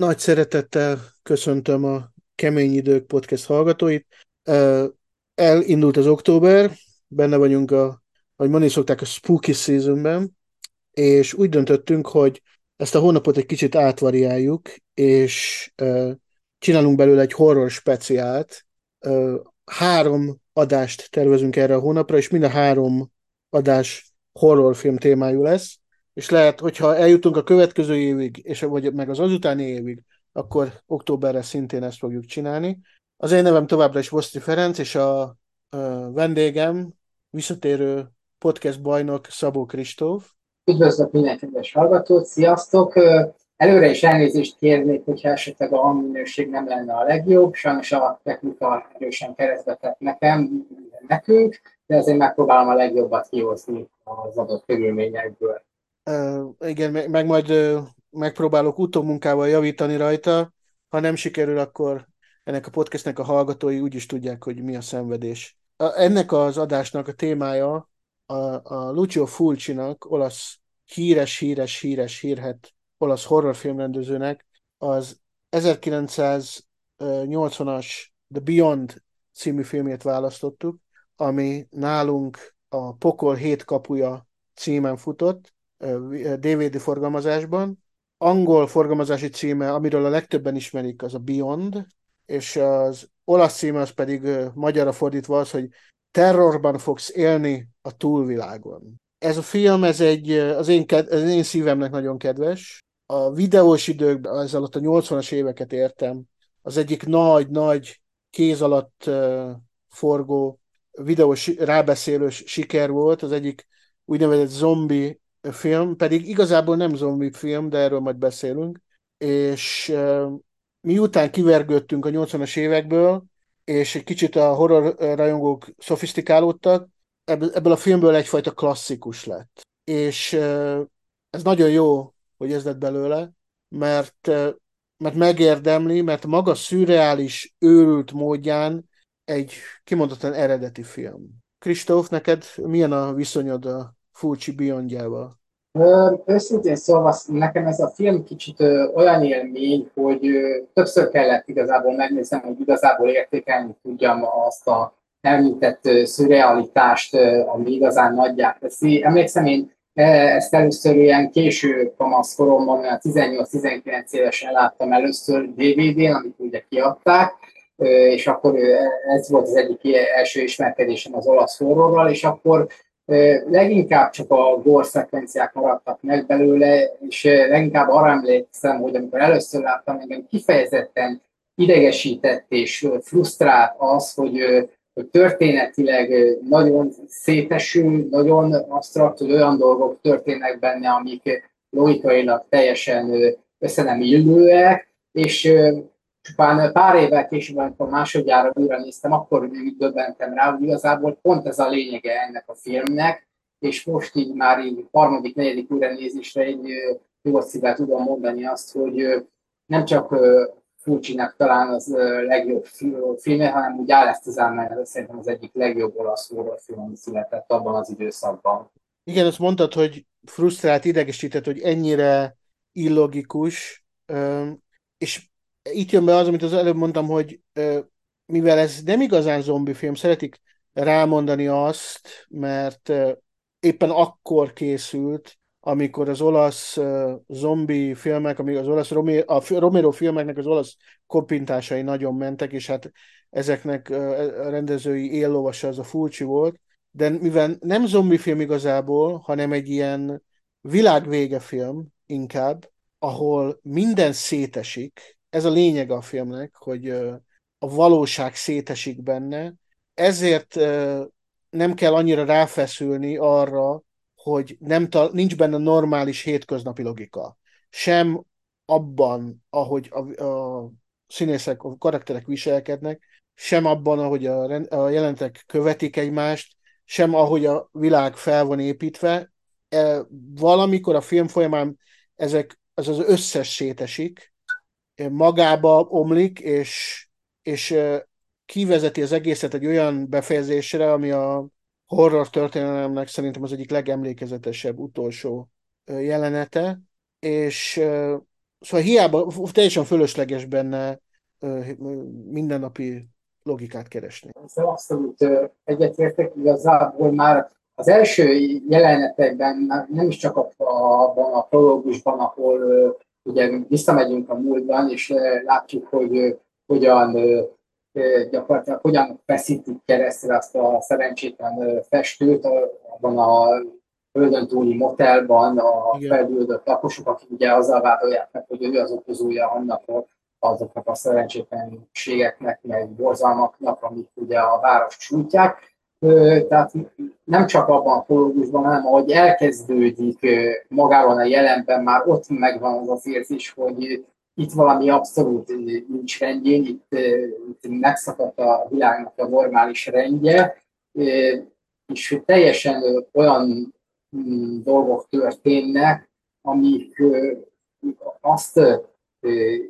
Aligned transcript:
Nagy 0.00 0.18
szeretettel 0.18 1.00
köszöntöm 1.22 1.84
a 1.84 2.12
Kemény 2.34 2.72
Idők 2.72 3.06
podcast 3.06 3.44
hallgatóit. 3.44 4.06
Elindult 5.34 5.96
az 5.96 6.06
október, 6.06 6.72
benne 7.06 7.36
vagyunk 7.36 7.70
a, 7.70 8.02
ahogy 8.36 8.50
mondani 8.50 8.68
szokták, 8.68 9.00
a 9.00 9.04
spooky 9.04 9.52
seasonben, 9.52 10.36
és 10.90 11.34
úgy 11.34 11.48
döntöttünk, 11.48 12.06
hogy 12.06 12.42
ezt 12.76 12.94
a 12.94 13.00
hónapot 13.00 13.36
egy 13.36 13.46
kicsit 13.46 13.74
átvariáljuk, 13.74 14.68
és 14.94 15.70
csinálunk 16.58 16.96
belőle 16.96 17.20
egy 17.20 17.32
horror 17.32 17.70
speciált. 17.70 18.66
Három 19.64 20.40
adást 20.52 21.10
tervezünk 21.10 21.56
erre 21.56 21.74
a 21.74 21.80
hónapra, 21.80 22.16
és 22.16 22.28
mind 22.28 22.44
a 22.44 22.48
három 22.48 23.12
adás 23.48 24.12
horrorfilm 24.32 24.96
témájú 24.96 25.42
lesz 25.42 25.79
és 26.20 26.30
lehet, 26.30 26.60
hogyha 26.60 26.96
eljutunk 26.96 27.36
a 27.36 27.42
következő 27.42 27.96
évig, 27.96 28.40
és 28.42 28.60
vagy 28.60 28.94
meg 28.94 29.10
az 29.10 29.18
azutáni 29.18 29.62
évig, 29.62 30.02
akkor 30.32 30.72
októberre 30.86 31.42
szintén 31.42 31.82
ezt 31.82 31.98
fogjuk 31.98 32.24
csinálni. 32.24 32.78
Az 33.16 33.32
én 33.32 33.42
nevem 33.42 33.66
továbbra 33.66 33.98
is 33.98 34.08
Voszti 34.08 34.38
Ferenc, 34.38 34.78
és 34.78 34.94
a, 34.94 35.20
a 35.20 35.36
vendégem, 36.12 36.92
visszatérő 37.30 38.08
podcast 38.38 38.82
bajnok 38.82 39.26
Szabó 39.26 39.64
Kristóf. 39.64 40.30
Üdvözlök 40.70 41.10
minden 41.10 41.38
kedves 41.38 41.72
hallgatót, 41.72 42.24
sziasztok! 42.24 42.94
Előre 43.56 43.90
is 43.90 44.02
elnézést 44.02 44.56
kérnék, 44.58 45.04
hogyha 45.04 45.28
esetleg 45.28 45.72
a 45.72 45.80
hangminőség 45.80 46.48
nem 46.48 46.68
lenne 46.68 46.94
a 46.94 47.04
legjobb, 47.04 47.54
sajnos 47.54 47.92
a 47.92 48.20
technika 48.22 48.90
erősen 48.94 49.34
keresztbe 49.34 49.74
tett 49.74 49.98
nekem, 49.98 50.66
nekünk, 51.08 51.60
de 51.86 51.96
azért 51.96 52.18
megpróbálom 52.18 52.68
a 52.68 52.74
legjobbat 52.74 53.28
kihozni 53.28 53.88
az 54.04 54.36
adott 54.36 54.64
körülményekből. 54.66 55.68
Igen, 56.60 56.92
meg, 56.92 57.10
meg 57.10 57.26
majd 57.26 57.52
megpróbálok 58.10 58.78
utómunkával 58.78 59.48
javítani 59.48 59.96
rajta. 59.96 60.52
Ha 60.88 61.00
nem 61.00 61.14
sikerül, 61.14 61.58
akkor 61.58 62.08
ennek 62.44 62.66
a 62.66 62.70
podcastnek 62.70 63.18
a 63.18 63.24
hallgatói 63.24 63.80
úgy 63.80 63.94
is 63.94 64.06
tudják, 64.06 64.44
hogy 64.44 64.62
mi 64.62 64.76
a 64.76 64.80
szenvedés. 64.80 65.58
Ennek 65.76 66.32
az 66.32 66.56
adásnak 66.56 67.08
a 67.08 67.12
témája 67.12 67.90
a, 68.26 68.34
a 68.74 68.90
Lucio 68.90 69.26
Fulcinak, 69.26 70.10
olasz 70.10 70.58
híres, 70.84 71.38
híres, 71.38 71.80
híres, 71.80 72.20
hírhet 72.20 72.74
olasz 72.98 73.24
horrorfilmrendezőnek 73.24 74.46
az 74.78 75.20
1980-as 75.56 78.08
The 78.32 78.40
Beyond 78.42 79.02
című 79.32 79.62
filmét 79.62 80.02
választottuk, 80.02 80.80
ami 81.16 81.66
nálunk 81.70 82.54
a 82.68 82.94
Pokol 82.94 83.34
hét 83.34 83.64
kapuja 83.64 84.26
címen 84.54 84.96
futott, 84.96 85.54
DVD 86.38 86.78
forgalmazásban. 86.78 87.82
Angol 88.18 88.66
forgalmazási 88.66 89.28
címe, 89.28 89.72
amiről 89.72 90.04
a 90.04 90.08
legtöbben 90.08 90.56
ismerik, 90.56 91.02
az 91.02 91.14
a 91.14 91.18
Beyond, 91.18 91.86
és 92.26 92.56
az 92.56 93.08
olasz 93.24 93.56
címe 93.56 93.80
az 93.80 93.90
pedig 93.90 94.28
magyarra 94.54 94.92
fordítva 94.92 95.38
az, 95.38 95.50
hogy 95.50 95.68
terrorban 96.10 96.78
fogsz 96.78 97.10
élni 97.14 97.68
a 97.82 97.96
túlvilágon. 97.96 99.00
Ez 99.18 99.36
a 99.36 99.42
film, 99.42 99.84
ez 99.84 100.00
egy, 100.00 100.30
az 100.30 100.68
én, 100.68 100.84
az 100.88 101.22
én 101.22 101.42
szívemnek 101.42 101.90
nagyon 101.90 102.18
kedves. 102.18 102.84
A 103.06 103.32
videós 103.32 103.88
időkben, 103.88 104.38
ez 104.38 104.54
alatt 104.54 104.74
a 104.74 104.80
80-as 104.80 105.32
éveket 105.32 105.72
értem, 105.72 106.22
az 106.62 106.76
egyik 106.76 107.06
nagy-nagy 107.06 108.00
kéz 108.30 108.62
alatt 108.62 109.10
forgó 109.88 110.60
videós 110.90 111.46
rábeszélős 111.46 112.42
siker 112.46 112.90
volt, 112.90 113.22
az 113.22 113.32
egyik 113.32 113.66
úgynevezett 114.04 114.48
zombi 114.48 115.19
film, 115.42 115.96
pedig 115.96 116.28
igazából 116.28 116.76
nem 116.76 116.94
zombi 116.94 117.30
film, 117.32 117.68
de 117.68 117.78
erről 117.78 118.00
majd 118.00 118.16
beszélünk, 118.16 118.80
és 119.18 119.92
miután 120.80 121.30
kivergődtünk 121.30 122.06
a 122.06 122.10
80-as 122.10 122.56
évekből, 122.56 123.24
és 123.64 123.94
egy 123.94 124.04
kicsit 124.04 124.36
a 124.36 124.54
horror 124.54 124.94
rajongók 124.98 125.66
szofisztikálódtak, 125.78 126.88
ebből 127.24 127.72
a 127.72 127.76
filmből 127.76 128.14
egyfajta 128.14 128.50
klasszikus 128.50 129.24
lett. 129.24 129.60
És 129.84 130.32
ez 131.30 131.42
nagyon 131.42 131.70
jó, 131.70 132.14
hogy 132.36 132.52
ez 132.52 132.64
lett 132.64 132.78
belőle, 132.78 133.30
mert, 133.68 134.26
mert 134.96 135.14
megérdemli, 135.14 136.00
mert 136.00 136.26
maga 136.26 136.54
szürreális, 136.54 137.54
őrült 137.58 138.12
módján 138.12 138.88
egy 139.24 139.52
kimondottan 139.84 140.32
eredeti 140.32 140.82
film. 140.82 141.28
Kristóf, 141.58 142.08
neked 142.08 142.44
milyen 142.56 142.92
a 142.92 143.12
viszonyod 143.12 143.64
a 143.64 143.94
Fulci 144.12 144.52
Beyondjával? 144.52 145.38
Őszintén 146.26 146.76
szólva, 146.76 147.16
nekem 147.26 147.66
ez 147.66 147.80
a 147.80 147.88
film 147.88 148.24
kicsit 148.24 148.60
ö, 148.60 148.86
olyan 148.94 149.24
élmény, 149.24 149.90
hogy 149.94 150.26
ö, 150.26 150.58
többször 150.72 151.08
kellett 151.08 151.48
igazából 151.48 151.94
megnéznem, 151.94 152.40
hogy 152.40 152.60
igazából 152.60 153.08
értékelni 153.08 153.76
tudjam 153.82 154.24
azt 154.46 154.68
a 154.68 154.94
említett 155.20 155.86
ö, 155.86 156.04
szürrealitást, 156.04 157.14
ami 157.46 157.70
igazán 157.70 158.14
nagyját 158.14 158.58
teszi. 158.60 159.04
Emlékszem, 159.04 159.46
én 159.46 159.72
ezt 159.94 160.54
először 160.54 160.96
ilyen 160.96 161.30
késő 161.30 161.92
kamaszkoromban, 161.96 162.84
18-19 162.84 164.10
évesen 164.10 164.52
láttam 164.52 164.92
először 164.92 165.54
DVD-n, 165.54 166.12
amit 166.12 166.34
ugye 166.36 166.64
kiadták, 166.68 167.32
és 168.10 168.26
akkor 168.26 168.58
ez 169.08 169.30
volt 169.30 169.46
az 169.46 169.54
egyik 169.56 169.96
első 170.16 170.42
ismerkedésem 170.42 171.16
az 171.16 171.26
olasz 171.26 171.58
horrorral, 171.58 172.10
és 172.10 172.24
akkor 172.24 172.66
leginkább 173.50 174.10
csak 174.10 174.30
a 174.30 174.60
gore 174.62 174.84
szekvenciák 174.84 175.52
maradtak 175.52 176.02
meg 176.02 176.26
belőle, 176.26 176.96
és 177.08 177.24
leginkább 177.24 177.88
arra 177.88 178.10
emlékszem, 178.10 178.80
hogy 178.80 178.96
amikor 178.96 179.20
először 179.20 179.62
láttam, 179.62 179.98
engem 179.98 180.26
kifejezetten 180.28 181.22
idegesített 181.54 182.44
és 182.48 182.88
frusztrált 183.02 183.74
az, 183.78 184.14
hogy, 184.14 184.38
hogy 184.94 185.06
történetileg 185.06 186.38
nagyon 186.48 186.90
szétesül, 187.08 188.06
nagyon 188.10 188.52
absztrakt, 188.52 189.18
hogy 189.18 189.32
olyan 189.32 189.58
dolgok 189.58 190.00
történnek 190.00 190.58
benne, 190.58 190.90
amik 190.90 191.50
logikailag 191.70 192.44
teljesen 192.48 193.34
össze 193.58 193.82
nem 193.82 194.00
illőek, 194.00 194.88
és 195.12 195.52
csupán 196.20 196.72
pár 196.72 196.94
évvel 196.94 197.28
később, 197.28 197.56
amikor 197.56 197.88
másodjára 197.88 198.52
újra 198.54 198.78
néztem, 198.78 199.12
akkor 199.12 199.48
még 199.48 199.76
döbbentem 199.76 200.34
rá, 200.34 200.50
hogy 200.50 200.62
igazából 200.62 201.18
pont 201.22 201.46
ez 201.46 201.58
a 201.58 201.68
lényege 201.68 202.20
ennek 202.20 202.44
a 202.46 202.54
filmnek, 202.54 203.28
és 203.58 203.84
most 203.84 204.14
így 204.14 204.34
már 204.34 204.64
így 204.64 204.86
harmadik, 204.92 205.34
negyedik 205.34 205.70
újranézésre 205.70 206.42
egy 206.42 206.68
jó 207.22 207.40
szívvel 207.40 207.74
tudom 207.74 208.02
mondani 208.02 208.46
azt, 208.46 208.72
hogy 208.72 209.26
nem 209.66 209.84
csak 209.84 210.16
Fulcinek 210.76 211.34
talán 211.36 211.68
az 211.68 211.94
legjobb 212.26 212.64
filme, 213.18 213.48
hanem 213.48 213.78
úgy 213.78 213.90
az 213.90 214.20
szerintem 214.82 215.18
az 215.18 215.28
egyik 215.28 215.50
legjobb 215.54 215.96
olasz 215.96 216.28
horrorfilm, 216.28 216.80
ami 216.80 216.96
született 216.96 217.52
abban 217.52 217.74
az 217.74 217.90
időszakban. 217.90 218.70
Igen, 219.04 219.26
azt 219.26 219.38
mondtad, 219.38 219.72
hogy 219.72 220.06
frusztrált, 220.26 220.84
idegesített, 220.84 221.44
hogy 221.44 221.60
ennyire 221.60 222.36
illogikus, 222.72 223.84
és 224.98 225.29
itt 225.62 225.90
jön 225.90 226.04
be 226.04 226.14
az, 226.14 226.28
amit 226.28 226.42
az 226.42 226.52
előbb 226.52 226.76
mondtam, 226.76 227.06
hogy 227.06 227.40
mivel 228.26 228.58
ez 228.58 228.82
nem 228.82 229.00
igazán 229.00 229.42
zombi 229.42 229.74
film, 229.74 229.94
szeretik 229.94 230.40
rámondani 230.72 231.46
azt, 231.46 232.26
mert 232.28 232.92
éppen 233.60 233.90
akkor 233.90 234.52
készült, 234.52 235.38
amikor 235.60 236.08
az 236.08 236.20
olasz 236.20 236.78
zombi 237.28 237.94
filmek, 237.94 238.38
amíg 238.38 238.56
az 238.56 238.68
olasz 238.68 238.90
a 239.26 239.58
Romero 239.58 239.90
filmeknek 239.90 240.36
az 240.36 240.46
olasz 240.46 240.76
kopintásai 241.06 241.82
nagyon 241.82 242.14
mentek, 242.14 242.52
és 242.52 242.66
hát 242.66 242.92
ezeknek 243.30 243.90
a 243.90 244.48
rendezői 244.50 245.12
éllovasa 245.12 245.68
az 245.68 245.78
a 245.78 245.82
Fulci 245.82 246.24
volt, 246.24 246.60
de 246.90 247.08
mivel 247.08 247.56
nem 247.60 247.86
zombi 247.86 248.18
film 248.18 248.40
igazából, 248.40 249.18
hanem 249.18 249.52
egy 249.52 249.68
ilyen 249.68 250.22
világvége 250.60 251.40
film 251.40 251.86
inkább, 252.06 252.70
ahol 252.98 253.58
minden 253.62 254.12
szétesik, 254.12 255.18
ez 255.30 255.44
a 255.44 255.50
lényeg 255.50 255.90
a 255.90 256.00
filmnek, 256.00 256.54
hogy 256.56 256.88
a 257.58 257.68
valóság 257.68 258.34
szétesik 258.34 259.02
benne, 259.02 259.54
ezért 259.94 260.54
nem 261.50 261.74
kell 261.74 261.94
annyira 261.94 262.24
ráfeszülni 262.24 263.16
arra, 263.16 263.82
hogy 264.14 264.56
nem 264.60 264.88
ta- 264.88 265.12
nincs 265.12 265.36
benne 265.36 265.56
normális 265.56 266.22
hétköznapi 266.22 266.82
logika. 266.82 267.38
Sem 267.68 268.24
abban, 268.64 269.44
ahogy 269.50 269.90
a, 269.90 270.24
a 270.24 270.70
színészek, 271.06 271.62
a 271.62 271.76
karakterek 271.76 272.26
viselkednek, 272.26 273.02
sem 273.34 273.64
abban, 273.64 273.98
ahogy 273.98 274.26
a, 274.26 274.42
a 274.74 274.88
jelentek 274.88 275.44
követik 275.46 275.96
egymást, 275.96 276.56
sem 276.84 277.14
ahogy 277.14 277.46
a 277.46 277.68
világ 277.72 278.16
fel 278.16 278.44
van 278.44 278.60
építve. 278.60 279.32
E, 279.68 280.02
valamikor 280.34 280.94
a 280.94 281.00
film 281.00 281.28
folyamán 281.28 281.78
ezek, 282.16 282.58
ez 282.74 282.88
az 282.88 282.98
összes 282.98 283.48
szétesik, 283.48 284.29
magába 285.08 285.80
omlik, 285.80 286.38
és, 286.38 287.06
és 287.42 287.76
kivezeti 288.44 289.02
az 289.02 289.12
egészet 289.12 289.54
egy 289.54 289.66
olyan 289.66 290.08
befejezésre, 290.08 290.92
ami 290.92 291.10
a 291.10 291.46
horror 291.86 292.30
történelemnek 292.30 293.08
szerintem 293.08 293.42
az 293.42 293.52
egyik 293.52 293.70
legemlékezetesebb 293.70 294.78
utolsó 294.78 295.48
jelenete, 295.84 296.80
és 297.18 297.72
szóval 298.60 298.84
hiába 298.84 299.32
teljesen 299.52 299.84
fölösleges 299.84 300.44
benne 300.44 301.00
mindennapi 302.30 303.08
logikát 303.42 303.88
keresni. 303.88 304.30
Ezzel 304.44 304.66
abszolút 304.66 305.26
egyetértek, 305.64 306.32
igazából 306.36 307.12
már 307.12 307.50
az 307.74 307.88
első 307.88 308.32
jelenetekben, 308.68 309.86
nem 309.88 310.08
is 310.08 310.16
csak 310.16 310.36
abban 310.36 311.32
a 311.32 311.42
prológusban, 311.42 312.18
ahol 312.18 312.96
ugye 313.22 313.50
visszamegyünk 313.68 314.30
a 314.30 314.34
múltban, 314.34 314.90
és 314.90 315.14
látjuk, 315.44 315.86
hogy 315.86 316.38
hogyan 316.66 317.16
gyakorlatilag 318.30 318.80
hogyan 318.80 319.20
feszítik 319.26 319.84
keresztül 319.84 320.34
azt 320.34 320.56
a 320.56 320.80
szerencsétlen 320.80 321.82
festőt 321.82 322.44
abban 322.88 323.18
a 323.18 323.62
földön 324.12 324.46
túli 324.46 324.76
motelban 324.76 325.58
a 325.58 325.98
felbüldött 326.08 326.66
lakosok, 326.66 327.06
akik 327.06 327.30
ugye 327.30 327.54
azzal 327.54 327.80
vádolják 327.80 328.28
meg, 328.32 328.44
hogy 328.48 328.64
ő 328.64 328.80
az 328.80 328.90
okozója 328.90 329.50
annak 329.50 329.82
azoknak 330.38 330.88
a 330.88 330.94
szerencsétlenségeknek, 330.94 332.62
meg 332.62 332.90
borzalmaknak, 332.90 333.82
amik 333.82 334.08
ugye 334.14 334.38
a 334.38 334.60
város 334.60 334.96
csújtják. 334.96 335.74
Tehát 336.48 336.72
nem 337.24 337.46
csak 337.46 337.68
abban 337.68 337.98
a 337.98 338.02
prológusban, 338.02 338.64
hanem 338.64 338.86
ahogy 338.86 339.10
elkezdődik 339.10 340.18
magában 340.68 341.16
a 341.16 341.24
jelenben, 341.24 341.82
már 341.82 342.02
ott 342.08 342.28
megvan 342.28 342.78
az 342.78 342.88
az 342.88 343.06
érzés, 343.06 343.50
hogy 343.50 344.04
itt 344.34 344.52
valami 344.52 344.90
abszolút 344.90 345.48
nincs 345.88 346.18
rendjén, 346.18 346.64
itt, 346.64 346.98
itt 347.48 347.80
megszakadt 347.80 348.38
a 348.38 348.66
világnak 348.70 349.12
a 349.16 349.26
normális 349.26 349.86
rendje, 349.86 350.56
és 351.92 352.20
teljesen 352.24 353.06
olyan 353.12 353.74
mm, 354.16 354.62
dolgok 354.62 355.08
történnek, 355.08 356.10
amik 356.42 357.02
azt 358.20 358.60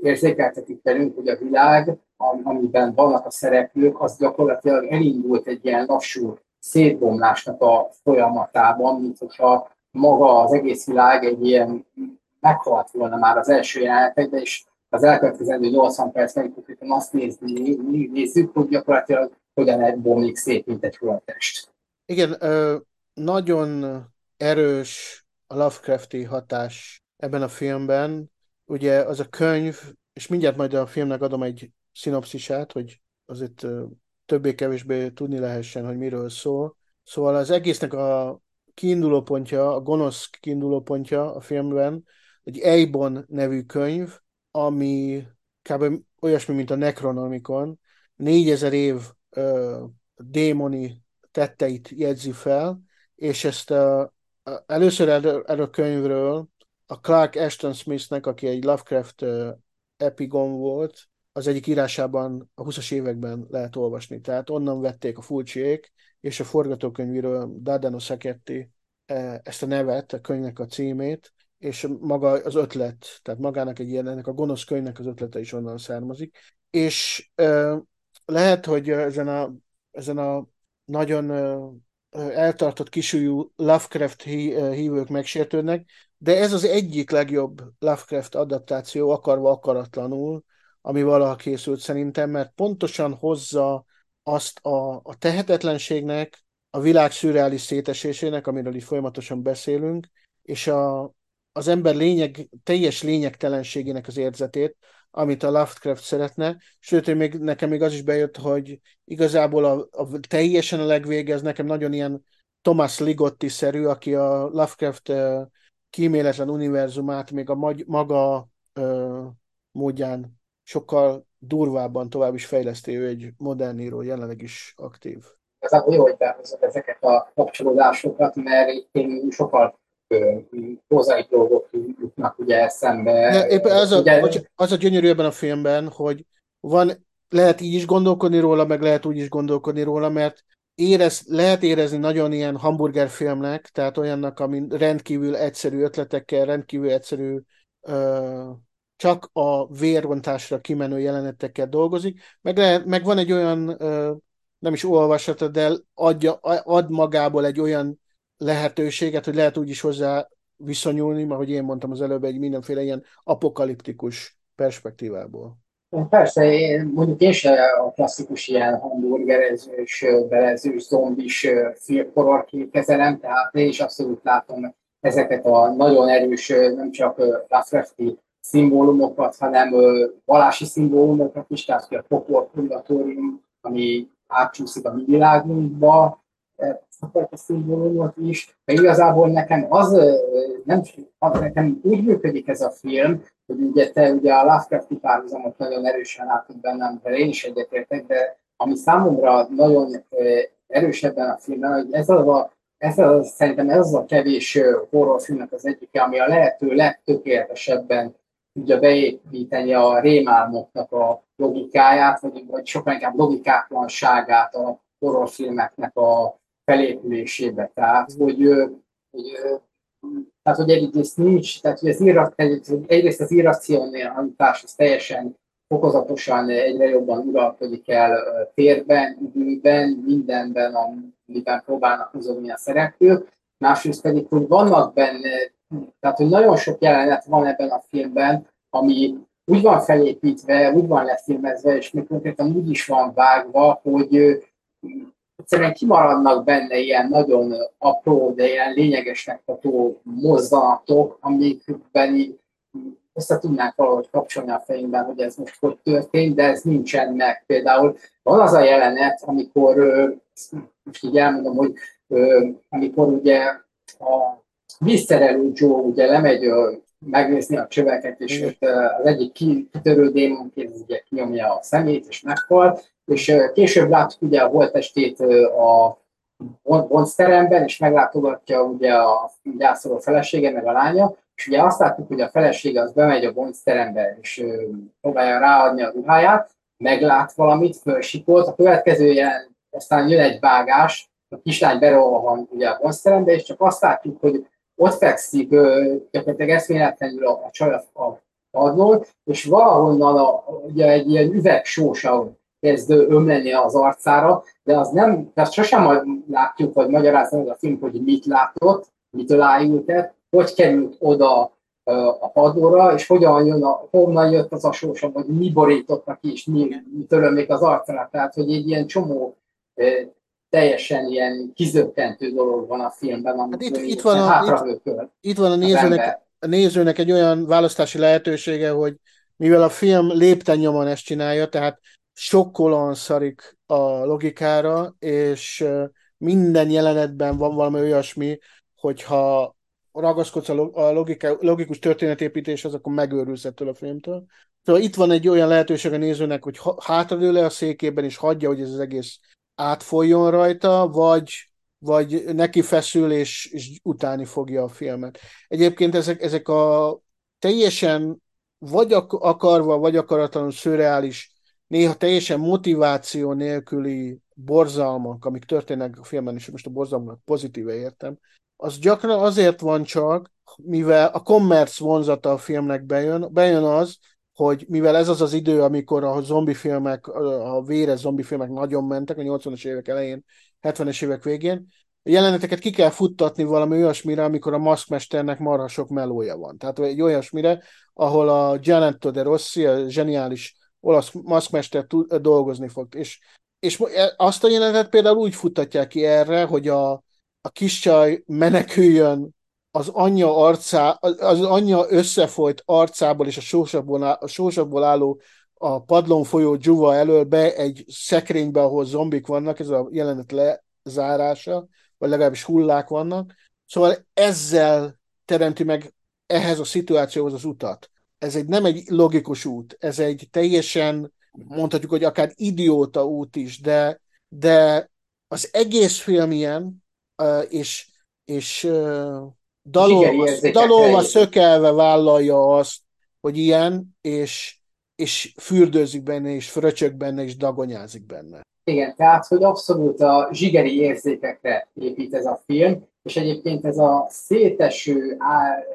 érzékeltetik 0.02 0.82
velünk, 0.82 1.14
hogy 1.14 1.28
a 1.28 1.36
világ, 1.36 1.96
amiben 2.42 2.94
vannak 2.94 3.26
a 3.26 3.30
szereplők, 3.30 4.00
az 4.00 4.16
gyakorlatilag 4.16 4.84
elindult 4.84 5.46
egy 5.46 5.64
ilyen 5.64 5.84
lassú 5.86 6.38
szétbomlásnak 6.58 7.62
a 7.62 7.90
folyamatában, 8.02 9.00
mint 9.00 9.18
hogyha 9.18 9.70
maga 9.90 10.42
az 10.42 10.52
egész 10.52 10.86
világ 10.86 11.24
egy 11.24 11.46
ilyen 11.46 11.86
meghalt 12.40 12.90
volna 12.90 13.16
már 13.16 13.36
az 13.36 13.48
első 13.48 13.80
jelenetekben, 13.80 14.40
és 14.40 14.64
az 14.88 15.02
elkövetkezendő 15.02 15.68
80 15.68 16.12
percben 16.12 16.54
konkrétan 16.54 16.92
azt 16.92 17.12
nézni, 17.12 17.76
nézzük, 18.12 18.54
hogy 18.54 18.68
gyakorlatilag 18.68 19.32
hogyan 19.54 20.02
bomlik 20.02 20.36
szét, 20.36 20.66
mint 20.66 20.84
egy 20.84 20.96
holttest. 20.96 21.68
Igen, 22.06 22.36
nagyon 23.14 24.02
erős 24.36 25.24
a 25.46 25.54
Lovecrafti 25.54 26.24
hatás 26.24 27.02
ebben 27.16 27.42
a 27.42 27.48
filmben. 27.48 28.30
Ugye 28.70 29.00
az 29.00 29.20
a 29.20 29.28
könyv, 29.28 29.80
és 30.12 30.26
mindjárt 30.26 30.56
majd 30.56 30.74
a 30.74 30.86
filmnek 30.86 31.22
adom 31.22 31.42
egy 31.42 31.70
szinopszisát, 31.92 32.72
hogy 32.72 33.00
azért 33.26 33.66
többé-kevésbé 34.26 35.10
tudni 35.10 35.38
lehessen, 35.38 35.86
hogy 35.86 35.96
miről 35.96 36.28
szól. 36.28 36.76
Szóval 37.02 37.34
az 37.34 37.50
egésznek 37.50 37.92
a 37.92 38.40
kiinduló 38.74 39.22
pontja, 39.22 39.74
a 39.74 39.80
gonosz 39.80 40.30
kiinduló 40.40 40.80
pontja 40.82 41.34
a 41.34 41.40
filmben, 41.40 42.04
egy 42.42 42.58
Eibon 42.58 43.24
nevű 43.28 43.62
könyv, 43.62 44.18
ami 44.50 45.24
kb. 45.62 46.02
olyasmi, 46.20 46.54
mint 46.54 46.70
a 46.70 46.74
Necronomicon, 46.74 47.78
négyezer 48.16 48.72
év 48.72 49.00
ö, 49.30 49.84
démoni 50.16 51.02
tetteit 51.30 51.88
jegyzi 51.88 52.32
fel, 52.32 52.80
és 53.14 53.44
ezt 53.44 53.70
a, 53.70 54.00
a, 54.42 54.62
először 54.66 55.08
erről, 55.08 55.40
a 55.40 55.70
könyvről 55.70 56.48
a 56.90 57.00
Clark 57.00 57.34
Ashton 57.34 57.72
Smithnek, 57.72 58.26
aki 58.26 58.46
egy 58.46 58.64
Lovecraft 58.64 59.24
epigon 59.96 60.52
volt, 60.52 61.08
az 61.32 61.46
egyik 61.46 61.66
írásában 61.66 62.50
a 62.54 62.62
20-as 62.62 62.92
években 62.92 63.46
lehet 63.50 63.76
olvasni. 63.76 64.20
Tehát 64.20 64.50
onnan 64.50 64.80
vették 64.80 65.18
a 65.18 65.22
fulcsiék, 65.22 65.92
és 66.20 66.40
a 66.40 66.44
forgatókönyvíről 66.44 67.56
Dardano 67.60 67.98
Szeketti 67.98 68.70
ezt 69.42 69.62
a 69.62 69.66
nevet, 69.66 70.12
a 70.12 70.20
könyvnek 70.20 70.58
a 70.58 70.66
címét, 70.66 71.32
és 71.58 71.86
maga 72.00 72.30
az 72.30 72.54
ötlet, 72.54 73.20
tehát 73.22 73.40
magának 73.40 73.78
egy 73.78 73.88
ilyen, 73.88 74.08
ennek 74.08 74.26
a 74.26 74.32
gonosz 74.32 74.64
könyvnek 74.64 74.98
az 74.98 75.06
ötlete 75.06 75.40
is 75.40 75.52
onnan 75.52 75.78
származik. 75.78 76.38
És 76.70 77.30
ö, 77.34 77.76
lehet, 78.24 78.66
hogy 78.66 78.90
ezen 78.90 79.28
a, 79.28 79.52
ezen 79.90 80.18
a 80.18 80.46
nagyon 80.84 81.28
ö, 81.28 81.68
eltartott 82.10 82.88
kisújú 82.88 83.52
Lovecraft 83.56 84.22
hí, 84.22 84.54
hívők 84.54 85.08
megsértődnek, 85.08 85.90
de 86.22 86.36
ez 86.38 86.52
az 86.52 86.64
egyik 86.64 87.10
legjobb 87.10 87.62
Lovecraft 87.78 88.34
adaptáció, 88.34 89.10
akarva 89.10 89.50
akaratlanul, 89.50 90.44
ami 90.80 91.02
valaha 91.02 91.36
készült 91.36 91.80
szerintem, 91.80 92.30
mert 92.30 92.52
pontosan 92.54 93.14
hozza 93.14 93.84
azt 94.22 94.58
a, 94.58 95.00
a 95.02 95.14
tehetetlenségnek, 95.18 96.44
a 96.70 96.80
világ 96.80 97.12
szürreális 97.12 97.60
szétesésének, 97.60 98.46
amiről 98.46 98.74
itt 98.74 98.82
folyamatosan 98.82 99.42
beszélünk, 99.42 100.06
és 100.42 100.66
a, 100.66 101.12
az 101.52 101.68
ember 101.68 101.94
lényeg, 101.94 102.48
teljes 102.62 103.02
lényegtelenségének 103.02 104.06
az 104.06 104.16
érzetét, 104.16 104.76
amit 105.10 105.42
a 105.42 105.50
Lovecraft 105.50 106.04
szeretne, 106.04 106.56
sőt, 106.78 107.14
még, 107.14 107.34
nekem 107.34 107.68
még 107.68 107.82
az 107.82 107.92
is 107.92 108.02
bejött, 108.02 108.36
hogy 108.36 108.80
igazából 109.04 109.64
a, 109.64 109.88
a 109.90 110.18
teljesen 110.28 110.80
a 110.80 110.84
legvége, 110.84 111.34
ez 111.34 111.42
nekem 111.42 111.66
nagyon 111.66 111.92
ilyen 111.92 112.24
Thomas 112.62 112.98
Ligotti-szerű, 112.98 113.84
aki 113.84 114.14
a 114.14 114.44
Lovecraft 114.46 115.12
kíméletlen 115.90 116.50
univerzumát 116.50 117.30
még 117.30 117.50
a 117.50 117.54
magy- 117.54 117.86
maga 117.86 118.48
uh, 118.80 119.26
módján 119.72 120.40
sokkal 120.62 121.26
durvábban 121.38 122.10
tovább 122.10 122.34
is 122.34 122.46
fejleszti, 122.46 122.96
ő 122.96 123.06
egy 123.06 123.30
modern 123.38 123.78
író, 123.78 124.02
jelenleg 124.02 124.42
is 124.42 124.74
aktív. 124.76 125.24
Igazából 125.58 125.94
jó, 125.94 126.02
hogy 126.02 126.16
behozod 126.16 126.62
ezeket 126.62 127.02
a 127.02 127.32
kapcsolódásokat, 127.34 128.34
mert 128.34 128.70
én 128.92 129.30
sokkal 129.30 129.78
prozai 130.88 131.26
dolgok 131.30 131.68
jutnak 131.72 132.38
ugye 132.38 132.62
eszembe. 132.62 133.12
Ja, 133.12 133.46
éppen 133.46 133.76
az, 133.76 133.92
ugye... 133.92 134.20
a, 134.20 134.40
az 134.54 134.72
a 134.72 134.76
gyönyörű 134.76 135.08
ebben 135.08 135.26
a 135.26 135.30
filmben, 135.30 135.88
hogy 135.88 136.26
van, 136.60 137.06
lehet 137.28 137.60
így 137.60 137.74
is 137.74 137.86
gondolkodni 137.86 138.38
róla, 138.38 138.64
meg 138.64 138.82
lehet 138.82 139.06
úgy 139.06 139.16
is 139.16 139.28
gondolkodni 139.28 139.82
róla, 139.82 140.08
mert 140.08 140.44
érez, 140.80 141.22
lehet 141.26 141.62
érezni 141.62 141.98
nagyon 141.98 142.32
ilyen 142.32 142.56
hamburgerfilmnek, 142.56 143.68
tehát 143.68 143.98
olyannak, 143.98 144.40
ami 144.40 144.62
rendkívül 144.68 145.36
egyszerű 145.36 145.80
ötletekkel, 145.80 146.44
rendkívül 146.44 146.90
egyszerű 146.90 147.38
ö, 147.80 148.50
csak 148.96 149.30
a 149.32 149.72
vérrontásra 149.72 150.60
kimenő 150.60 151.00
jelenetekkel 151.00 151.68
dolgozik, 151.68 152.20
meg, 152.40 152.56
lehet, 152.56 152.84
meg 152.84 153.04
van 153.04 153.18
egy 153.18 153.32
olyan, 153.32 153.82
ö, 153.82 154.14
nem 154.58 154.72
is 154.72 154.84
olvasata, 154.84 155.48
de 155.48 155.72
adja, 155.94 156.32
ad 156.62 156.90
magából 156.90 157.46
egy 157.46 157.60
olyan 157.60 158.00
lehetőséget, 158.36 159.24
hogy 159.24 159.34
lehet 159.34 159.56
úgy 159.56 159.68
is 159.68 159.80
hozzá 159.80 160.28
viszonyulni, 160.56 161.24
mert 161.24 161.40
hogy 161.40 161.50
én 161.50 161.62
mondtam 161.62 161.90
az 161.90 162.00
előbb, 162.00 162.24
egy 162.24 162.38
mindenféle 162.38 162.82
ilyen 162.82 163.04
apokaliptikus 163.22 164.38
perspektívából. 164.54 165.58
Persze, 166.10 166.52
én, 166.52 166.90
mondjuk 166.94 167.20
én 167.20 167.32
sem 167.32 167.54
a 167.84 167.90
klasszikus 167.90 168.48
ilyen 168.48 168.78
hamburgerezős, 168.78 170.04
belezős, 170.28 170.82
zombis 170.82 171.48
filmkororként 171.74 172.70
kezelem, 172.70 173.18
tehát 173.18 173.54
én 173.54 173.68
is 173.68 173.80
abszolút 173.80 174.20
látom 174.24 174.74
ezeket 175.00 175.46
a 175.46 175.72
nagyon 175.72 176.08
erős, 176.08 176.48
nem 176.48 176.90
csak 176.90 177.18
Lovecrafti 177.18 178.18
szimbólumokat, 178.40 179.36
hanem 179.36 179.74
valási 180.24 180.64
szimbólumokat 180.64 181.44
is, 181.48 181.64
tehát 181.64 181.92
a 181.92 182.04
pokol 182.08 182.50
ami 183.60 184.08
átcsúszik 184.26 184.86
a 184.86 184.94
mi 184.94 185.04
világunkba, 185.04 186.24
a 187.30 187.36
szimbólumot 187.36 188.16
is, 188.16 188.58
de 188.64 188.72
igazából 188.72 189.28
nekem 189.28 189.66
az, 189.68 189.90
nem, 190.64 190.82
az 191.18 191.40
nekem 191.40 191.80
úgy 191.82 192.04
működik 192.04 192.48
ez 192.48 192.60
a 192.60 192.70
film, 192.70 193.24
hogy 193.46 193.60
ugye 193.60 193.90
te 193.90 194.12
ugye 194.12 194.34
a 194.34 194.44
Lovecrafti 194.44 194.96
párhuzamot 194.96 195.58
nagyon 195.58 195.86
erősen 195.86 196.26
látod 196.26 196.56
bennem, 196.56 197.00
de 197.02 197.10
én 197.10 197.28
is 197.28 197.44
egyetértek, 197.44 198.06
de 198.06 198.38
ami 198.56 198.76
számomra 198.76 199.48
nagyon 199.56 200.04
erősebben 200.66 201.30
a 201.30 201.36
filmben, 201.36 201.72
hogy 201.72 201.92
ez 201.92 202.08
az 202.08 202.28
a, 202.28 202.52
ez 202.78 202.98
az, 202.98 203.28
szerintem 203.28 203.70
ez 203.70 203.78
az 203.78 203.94
a 203.94 204.04
kevés 204.04 204.60
horrorfilmnek 204.90 205.52
az 205.52 205.66
egyike, 205.66 206.02
ami 206.02 206.18
a 206.18 206.28
lehető 206.28 206.74
legtökéletesebben 206.74 208.14
tudja 208.52 208.78
beépíteni 208.78 209.74
a 209.74 210.00
rémálmoknak 210.00 210.92
a 210.92 211.22
logikáját, 211.36 212.20
vagy, 212.20 212.46
vagy 212.46 212.66
sokkal 212.66 212.92
inkább 212.92 213.16
logikátlanságát 213.16 214.54
a 214.54 214.80
horrorfilmeknek 214.98 215.96
a 215.96 216.39
felépülésébe. 216.70 217.70
Tehát, 217.74 218.12
hogy, 218.18 218.36
hogy 219.10 219.38
tehát, 220.42 220.58
hogy 220.58 220.70
egyrészt 220.70 221.16
nincs, 221.16 221.60
tehát 221.60 221.78
hogy 221.78 221.88
az 221.88 222.00
irra, 222.00 222.32
egyrészt 222.86 223.20
az 223.20 223.30
irracionalitás 223.30 224.62
az 224.64 224.74
teljesen 224.74 225.36
fokozatosan 225.68 226.48
egyre 226.48 226.88
jobban 226.88 227.26
uralkodik 227.26 227.88
el 227.88 228.18
térben, 228.54 229.32
időben, 229.34 229.88
mindenben, 230.06 230.74
amiben 230.74 231.62
próbálnak 231.64 232.12
mozogni 232.12 232.50
a 232.50 232.56
szereplők. 232.56 233.28
Másrészt 233.58 234.02
pedig, 234.02 234.26
hogy 234.28 234.48
vannak 234.48 234.94
benne, 234.94 235.30
tehát 236.00 236.16
hogy 236.16 236.28
nagyon 236.28 236.56
sok 236.56 236.82
jelenet 236.82 237.24
van 237.24 237.46
ebben 237.46 237.68
a 237.68 237.82
filmben, 237.88 238.46
ami 238.70 239.14
úgy 239.44 239.62
van 239.62 239.80
felépítve, 239.80 240.72
úgy 240.72 240.86
van 240.86 241.04
lefilmezve, 241.04 241.76
és 241.76 241.90
még 241.90 242.06
konkrétan 242.06 242.56
úgy 242.56 242.70
is 242.70 242.86
van 242.86 243.12
vágva, 243.14 243.80
hogy 243.82 244.38
egyszerűen 245.40 245.72
kimaradnak 245.72 246.44
benne 246.44 246.78
ilyen 246.78 247.08
nagyon 247.08 247.54
apró, 247.78 248.32
de 248.36 248.48
ilyen 248.48 248.72
lényegesnek 248.72 249.42
ható 249.46 250.00
mozzanatok, 250.02 251.18
amikben 251.20 252.38
össze 253.14 253.38
tudnánk 253.38 253.74
valahogy 253.74 254.10
kapcsolni 254.10 254.50
a 254.50 254.62
fejünkben, 254.66 255.04
hogy 255.04 255.20
ez 255.20 255.36
most 255.36 255.56
hogy 255.60 255.78
történt, 255.82 256.34
de 256.34 256.42
ez 256.42 256.62
nincsen 256.62 257.12
meg. 257.12 257.44
Például 257.46 257.96
van 258.22 258.40
az 258.40 258.52
a 258.52 258.64
jelenet, 258.64 259.22
amikor, 259.22 259.76
most 260.82 261.04
így 261.04 261.16
elmondom, 261.16 261.56
hogy 261.56 261.72
amikor 262.68 263.08
ugye 263.08 263.44
a 263.98 264.42
vízszerelő 264.78 265.50
Joe 265.54 265.80
ugye 265.80 266.06
lemegy 266.06 266.50
megnézni 267.06 267.56
a 267.56 267.66
csöveket, 267.66 268.20
és 268.20 268.42
ott 268.42 268.70
az 268.98 269.06
egyik 269.06 269.32
kitörő 269.32 270.10
démonként 270.10 270.76
ugye 270.84 270.98
kinyomja 270.98 271.54
a 271.54 271.62
szemét, 271.62 272.06
és 272.08 272.22
meghal, 272.22 272.80
és 273.04 273.36
később 273.54 273.88
látjuk 273.88 274.22
ugye 274.22 274.40
a 274.40 274.48
holtestét 274.48 275.20
a 275.20 275.98
bonzteremben, 276.62 277.62
és 277.62 277.78
meglátogatja 277.78 278.62
ugye 278.62 278.94
a 278.94 279.30
gyászoló 279.58 279.98
felesége, 279.98 280.50
meg 280.50 280.66
a 280.66 280.72
lánya, 280.72 281.14
és 281.34 281.46
ugye 281.46 281.62
azt 281.62 281.78
látjuk, 281.78 282.08
hogy 282.08 282.20
a 282.20 282.28
felesége 282.28 282.80
az 282.80 282.92
bemegy 282.92 283.24
a 283.24 283.32
bonzterembe, 283.32 284.18
és 284.20 284.44
próbálja 285.00 285.38
ráadni 285.38 285.82
a 285.82 285.90
ruháját, 285.90 286.50
meglát 286.76 287.32
valamit, 287.32 287.76
fölsikolt, 287.76 288.46
a 288.46 288.54
következő 288.54 289.10
ilyen, 289.10 289.56
aztán 289.70 290.08
jön 290.08 290.20
egy 290.20 290.40
vágás, 290.40 291.10
a 291.28 291.40
kislány 291.42 291.78
van 291.78 292.48
ugye 292.50 292.68
a 292.68 292.78
bonzterembe, 292.82 293.32
és 293.32 293.42
csak 293.42 293.60
azt 293.60 293.82
látjuk, 293.82 294.20
hogy 294.20 294.46
ott 294.76 294.94
fekszik 294.94 295.48
gyakorlatilag 296.10 296.48
eszméletlenül 296.48 297.26
a, 297.26 297.30
a 297.30 297.50
csaj 297.50 297.72
a 297.94 298.20
padlón, 298.50 299.04
és 299.24 299.44
valahonnan 299.44 300.16
a, 300.16 300.44
ugye 300.48 300.88
egy 300.88 301.10
ilyen 301.10 301.32
üvegsósa 301.32 302.30
kezd 302.60 302.90
ömleni 302.90 303.52
az 303.52 303.74
arcára, 303.74 304.42
de 304.62 304.78
az 304.78 304.90
nem, 304.90 305.32
tehát 305.34 305.52
sosem 305.52 306.24
látjuk, 306.30 306.74
vagy 306.74 306.88
magyarázza 306.88 307.38
a 307.38 307.54
film, 307.54 307.78
hogy 307.80 308.02
mit 308.04 308.24
látott, 308.24 308.86
mitől 309.10 309.40
ájult 309.40 309.92
hogy 310.30 310.54
került 310.54 310.96
oda 310.98 311.58
a 312.20 312.28
padlóra, 312.28 312.94
és 312.94 313.06
hogyan 313.06 313.46
jön, 313.46 313.62
a, 313.62 313.88
honnan 313.90 314.30
jött 314.30 314.52
az 314.52 314.64
a 314.64 314.72
sósa, 314.72 315.10
vagy 315.10 315.26
mi 315.26 315.50
borította 315.50 316.18
ki, 316.22 316.32
és 316.32 316.44
mi, 316.44 316.68
mi 316.96 317.04
törömlik 317.04 317.50
az 317.50 317.62
arcára. 317.62 318.08
Tehát, 318.12 318.34
hogy 318.34 318.52
egy 318.52 318.68
ilyen 318.68 318.86
csomó 318.86 319.36
teljesen 320.50 321.06
ilyen 321.06 321.50
kizökkentő 321.54 322.30
dolog 322.30 322.68
van 322.68 322.80
a 322.80 322.90
filmben, 322.90 323.38
amit 323.38 323.62
hát 323.62 323.76
itt, 323.76 323.86
itt, 323.86 324.00
van 324.00 324.18
a, 324.18 324.66
itt, 324.66 325.10
itt 325.20 325.38
van 325.38 325.52
a 325.52 325.56
nézőnek, 325.56 326.20
a 326.38 326.46
nézőnek 326.46 326.98
egy 326.98 327.12
olyan 327.12 327.46
választási 327.46 327.98
lehetősége, 327.98 328.70
hogy 328.70 328.94
mivel 329.36 329.62
a 329.62 329.68
film 329.68 330.06
lépten 330.12 330.58
nyomon 330.58 330.86
ezt 330.86 331.04
csinálja, 331.04 331.48
tehát 331.48 331.80
sokkolóan 332.22 332.94
szarik 332.94 333.58
a 333.66 334.04
logikára, 334.04 334.94
és 334.98 335.64
minden 336.16 336.70
jelenetben 336.70 337.36
van 337.36 337.54
valami 337.54 337.80
olyasmi, 337.80 338.38
hogyha 338.76 339.56
ragaszkodsz 339.92 340.48
a 340.48 340.90
logika, 340.92 341.36
logikus 341.40 341.78
történetépítéshez, 341.78 342.74
akkor 342.74 342.92
megőrülsz 342.92 343.44
ettől 343.44 343.68
a 343.68 343.74
filmtől. 343.74 344.24
Szóval 344.64 344.82
itt 344.82 344.94
van 344.94 345.10
egy 345.10 345.28
olyan 345.28 345.48
lehetőség 345.48 345.92
a 345.92 345.96
nézőnek, 345.96 346.44
hogy 346.44 346.60
hátradől 346.80 347.32
le 347.32 347.44
a 347.44 347.50
székében, 347.50 348.04
és 348.04 348.16
hagyja, 348.16 348.48
hogy 348.48 348.60
ez 348.60 348.70
az 348.70 348.78
egész 348.78 349.18
átfoljon 349.54 350.30
rajta, 350.30 350.88
vagy, 350.88 351.50
vagy 351.78 352.24
neki 352.34 352.62
feszül, 352.62 353.12
és, 353.12 353.46
és 353.52 353.78
utáni 353.82 354.24
fogja 354.24 354.62
a 354.62 354.68
filmet. 354.68 355.18
Egyébként 355.48 355.94
ezek, 355.94 356.22
ezek 356.22 356.48
a 356.48 357.00
teljesen 357.38 358.22
vagy 358.58 358.92
akarva, 359.08 359.78
vagy 359.78 359.96
akaratlanul 359.96 360.52
szürreális, 360.52 361.38
néha 361.70 361.94
teljesen 361.94 362.40
motiváció 362.40 363.32
nélküli 363.32 364.18
borzalmak, 364.34 365.24
amik 365.24 365.44
történnek 365.44 365.98
a 365.98 366.04
filmben, 366.04 366.34
és 366.34 366.50
most 366.50 366.66
a 366.66 366.70
borzalmak 366.70 367.20
pozitíve 367.24 367.74
értem, 367.74 368.18
az 368.56 368.78
gyakran 368.78 369.18
azért 369.18 369.60
van 369.60 369.82
csak, 369.82 370.32
mivel 370.56 371.06
a 371.06 371.22
commerce 371.22 371.84
vonzata 371.84 372.30
a 372.32 372.38
filmnek 372.38 372.84
bejön, 372.84 373.28
bejön 373.32 373.62
az, 373.62 373.98
hogy 374.34 374.64
mivel 374.68 374.96
ez 374.96 375.08
az 375.08 375.20
az 375.20 375.32
idő, 375.32 375.62
amikor 375.62 376.04
a 376.04 376.20
zombi 376.20 376.54
filmek, 376.54 377.06
a 377.06 377.62
véres 377.62 377.98
zombi 377.98 378.22
filmek 378.22 378.48
nagyon 378.48 378.84
mentek, 378.84 379.18
a 379.18 379.22
80-as 379.22 379.66
évek 379.66 379.88
elején, 379.88 380.24
70-es 380.62 381.02
évek 381.02 381.22
végén, 381.22 381.66
a 382.02 382.10
jeleneteket 382.10 382.58
ki 382.58 382.70
kell 382.70 382.90
futtatni 382.90 383.44
valami 383.44 383.76
olyasmire, 383.76 384.24
amikor 384.24 384.54
a 384.54 384.58
maszkmesternek 384.58 385.38
marha 385.38 385.68
sok 385.68 385.88
melója 385.88 386.36
van. 386.36 386.58
Tehát 386.58 386.78
egy 386.78 387.00
olyasmire, 387.00 387.62
ahol 387.94 388.28
a 388.28 388.58
Gianetto 388.58 389.10
de 389.10 389.22
Rossi, 389.22 389.66
a 389.66 389.88
zseniális 389.88 390.59
olasz 390.80 391.10
maszkmester 391.12 391.86
dolgozni 392.20 392.68
fog. 392.68 392.94
És, 392.94 393.18
és 393.58 393.80
e, 393.80 394.14
azt 394.16 394.44
a 394.44 394.48
jelenetet 394.48 394.88
például 394.90 395.16
úgy 395.16 395.34
futtatják 395.34 395.88
ki 395.88 396.04
erre, 396.04 396.44
hogy 396.44 396.68
a, 396.68 396.90
a 397.40 397.48
kis 397.52 397.78
csaj 397.78 398.22
meneküljön 398.26 399.34
az 399.70 399.88
anyja 399.88 400.36
arcá, 400.36 400.90
az 401.00 401.40
anyja 401.40 401.86
összefolyt 401.88 402.62
arcából 402.64 403.26
és 403.26 403.36
a 403.36 403.40
sósabból, 403.40 404.02
a 404.02 404.26
sósabból 404.26 404.84
álló 404.84 405.20
a 405.54 405.82
padlón 405.82 406.24
folyó 406.24 406.56
dzsuva 406.56 406.94
elől 406.94 407.24
be 407.24 407.54
egy 407.54 407.84
szekrénybe, 407.88 408.62
ahol 408.62 408.84
zombik 408.84 409.26
vannak, 409.26 409.58
ez 409.58 409.68
a 409.68 409.88
jelenet 409.90 410.34
lezárása, 410.82 411.66
vagy 411.98 412.08
legalábbis 412.08 412.42
hullák 412.44 412.88
vannak. 412.88 413.34
Szóval 413.66 414.06
ezzel 414.14 414.98
teremti 415.24 415.64
meg 415.64 415.94
ehhez 416.26 416.58
a 416.58 416.64
szituációhoz 416.64 417.32
az 417.32 417.44
utat. 417.44 417.89
Ez 418.20 418.36
egy 418.36 418.46
nem 418.46 418.64
egy 418.64 418.82
logikus 418.88 419.44
út, 419.44 419.76
ez 419.78 419.98
egy 419.98 420.28
teljesen, 420.30 421.12
mondhatjuk, 421.32 421.90
hogy 421.90 422.04
akár 422.04 422.32
idióta 422.34 423.04
út 423.04 423.36
is, 423.36 423.60
de, 423.60 424.00
de 424.28 424.88
az 425.28 425.48
egész 425.52 425.98
film 425.98 426.30
ilyen, 426.30 426.84
és, 427.48 427.88
és 428.24 428.68
dalolva, 429.70 430.26
dalolva 430.52 431.00
szökelve 431.00 431.72
vállalja 431.72 432.56
azt, 432.56 432.78
hogy 433.20 433.36
ilyen, 433.36 433.96
és, 434.00 434.58
és 434.94 435.34
fürdőzik 435.40 436.02
benne, 436.02 436.34
és 436.34 436.50
fröcsök 436.50 436.94
benne, 436.94 437.22
és 437.22 437.36
dagonyázik 437.36 438.06
benne. 438.06 438.40
Igen, 438.64 438.94
tehát, 438.96 439.26
hogy 439.26 439.42
abszolút 439.42 440.00
a 440.00 440.28
zsigeri 440.32 440.80
érzékekre 440.80 441.68
épít 441.74 442.14
ez 442.14 442.26
a 442.26 442.42
film, 442.46 442.88
és 443.02 443.16
egyébként 443.16 443.64
ez 443.64 443.78
a 443.78 444.06
széteső, 444.10 445.18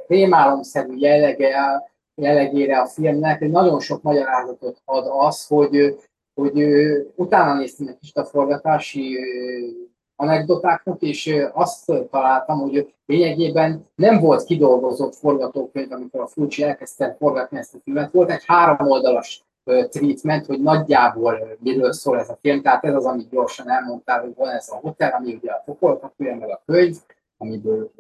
rémálomszerű 0.07 0.97
jellege, 0.97 1.55
jellegére 2.15 2.79
a 2.79 2.86
filmnek 2.86 3.39
nagyon 3.39 3.79
sok 3.79 4.01
magyarázatot 4.01 4.81
ad 4.86 5.05
az, 5.07 5.48
hogy, 5.48 5.98
hogy 6.34 6.63
utána 7.15 7.53
néztem 7.53 7.88
egy 7.88 7.98
kicsit 8.00 8.17
a 8.17 8.25
forgatási 8.25 9.17
anekdotáknak, 10.15 11.01
és 11.01 11.36
azt 11.53 11.91
találtam, 12.10 12.60
hogy 12.60 12.93
lényegében 13.05 13.86
nem 13.95 14.19
volt 14.19 14.43
kidolgozott 14.43 15.15
forgatókönyv, 15.15 15.91
amikor 15.91 16.22
a 16.22 16.27
Fulci 16.27 16.63
elkezdte 16.63 17.15
forgatni 17.19 17.57
ezt 17.57 17.75
a 17.75 17.79
filmet. 17.84 18.12
Volt 18.12 18.31
egy 18.31 18.43
három 18.45 18.89
oldalas 18.89 19.43
treatment, 19.89 20.45
hogy 20.45 20.62
nagyjából 20.62 21.57
miről 21.60 21.93
szól 21.93 22.19
ez 22.19 22.29
a 22.29 22.38
film. 22.41 22.62
Tehát 22.62 22.84
ez 22.84 22.95
az, 22.95 23.05
amit 23.05 23.29
gyorsan 23.29 23.69
elmondtál, 23.69 24.22
hogy 24.22 24.36
van 24.36 24.50
ez 24.50 24.69
a 24.69 24.75
hotel, 24.75 25.12
ami 25.12 25.34
ugye 25.34 25.51
a 25.51 25.62
pokolkapja, 25.65 26.36
meg 26.36 26.50
a 26.50 26.62
könyv, 26.65 26.98
amiből 27.38 27.91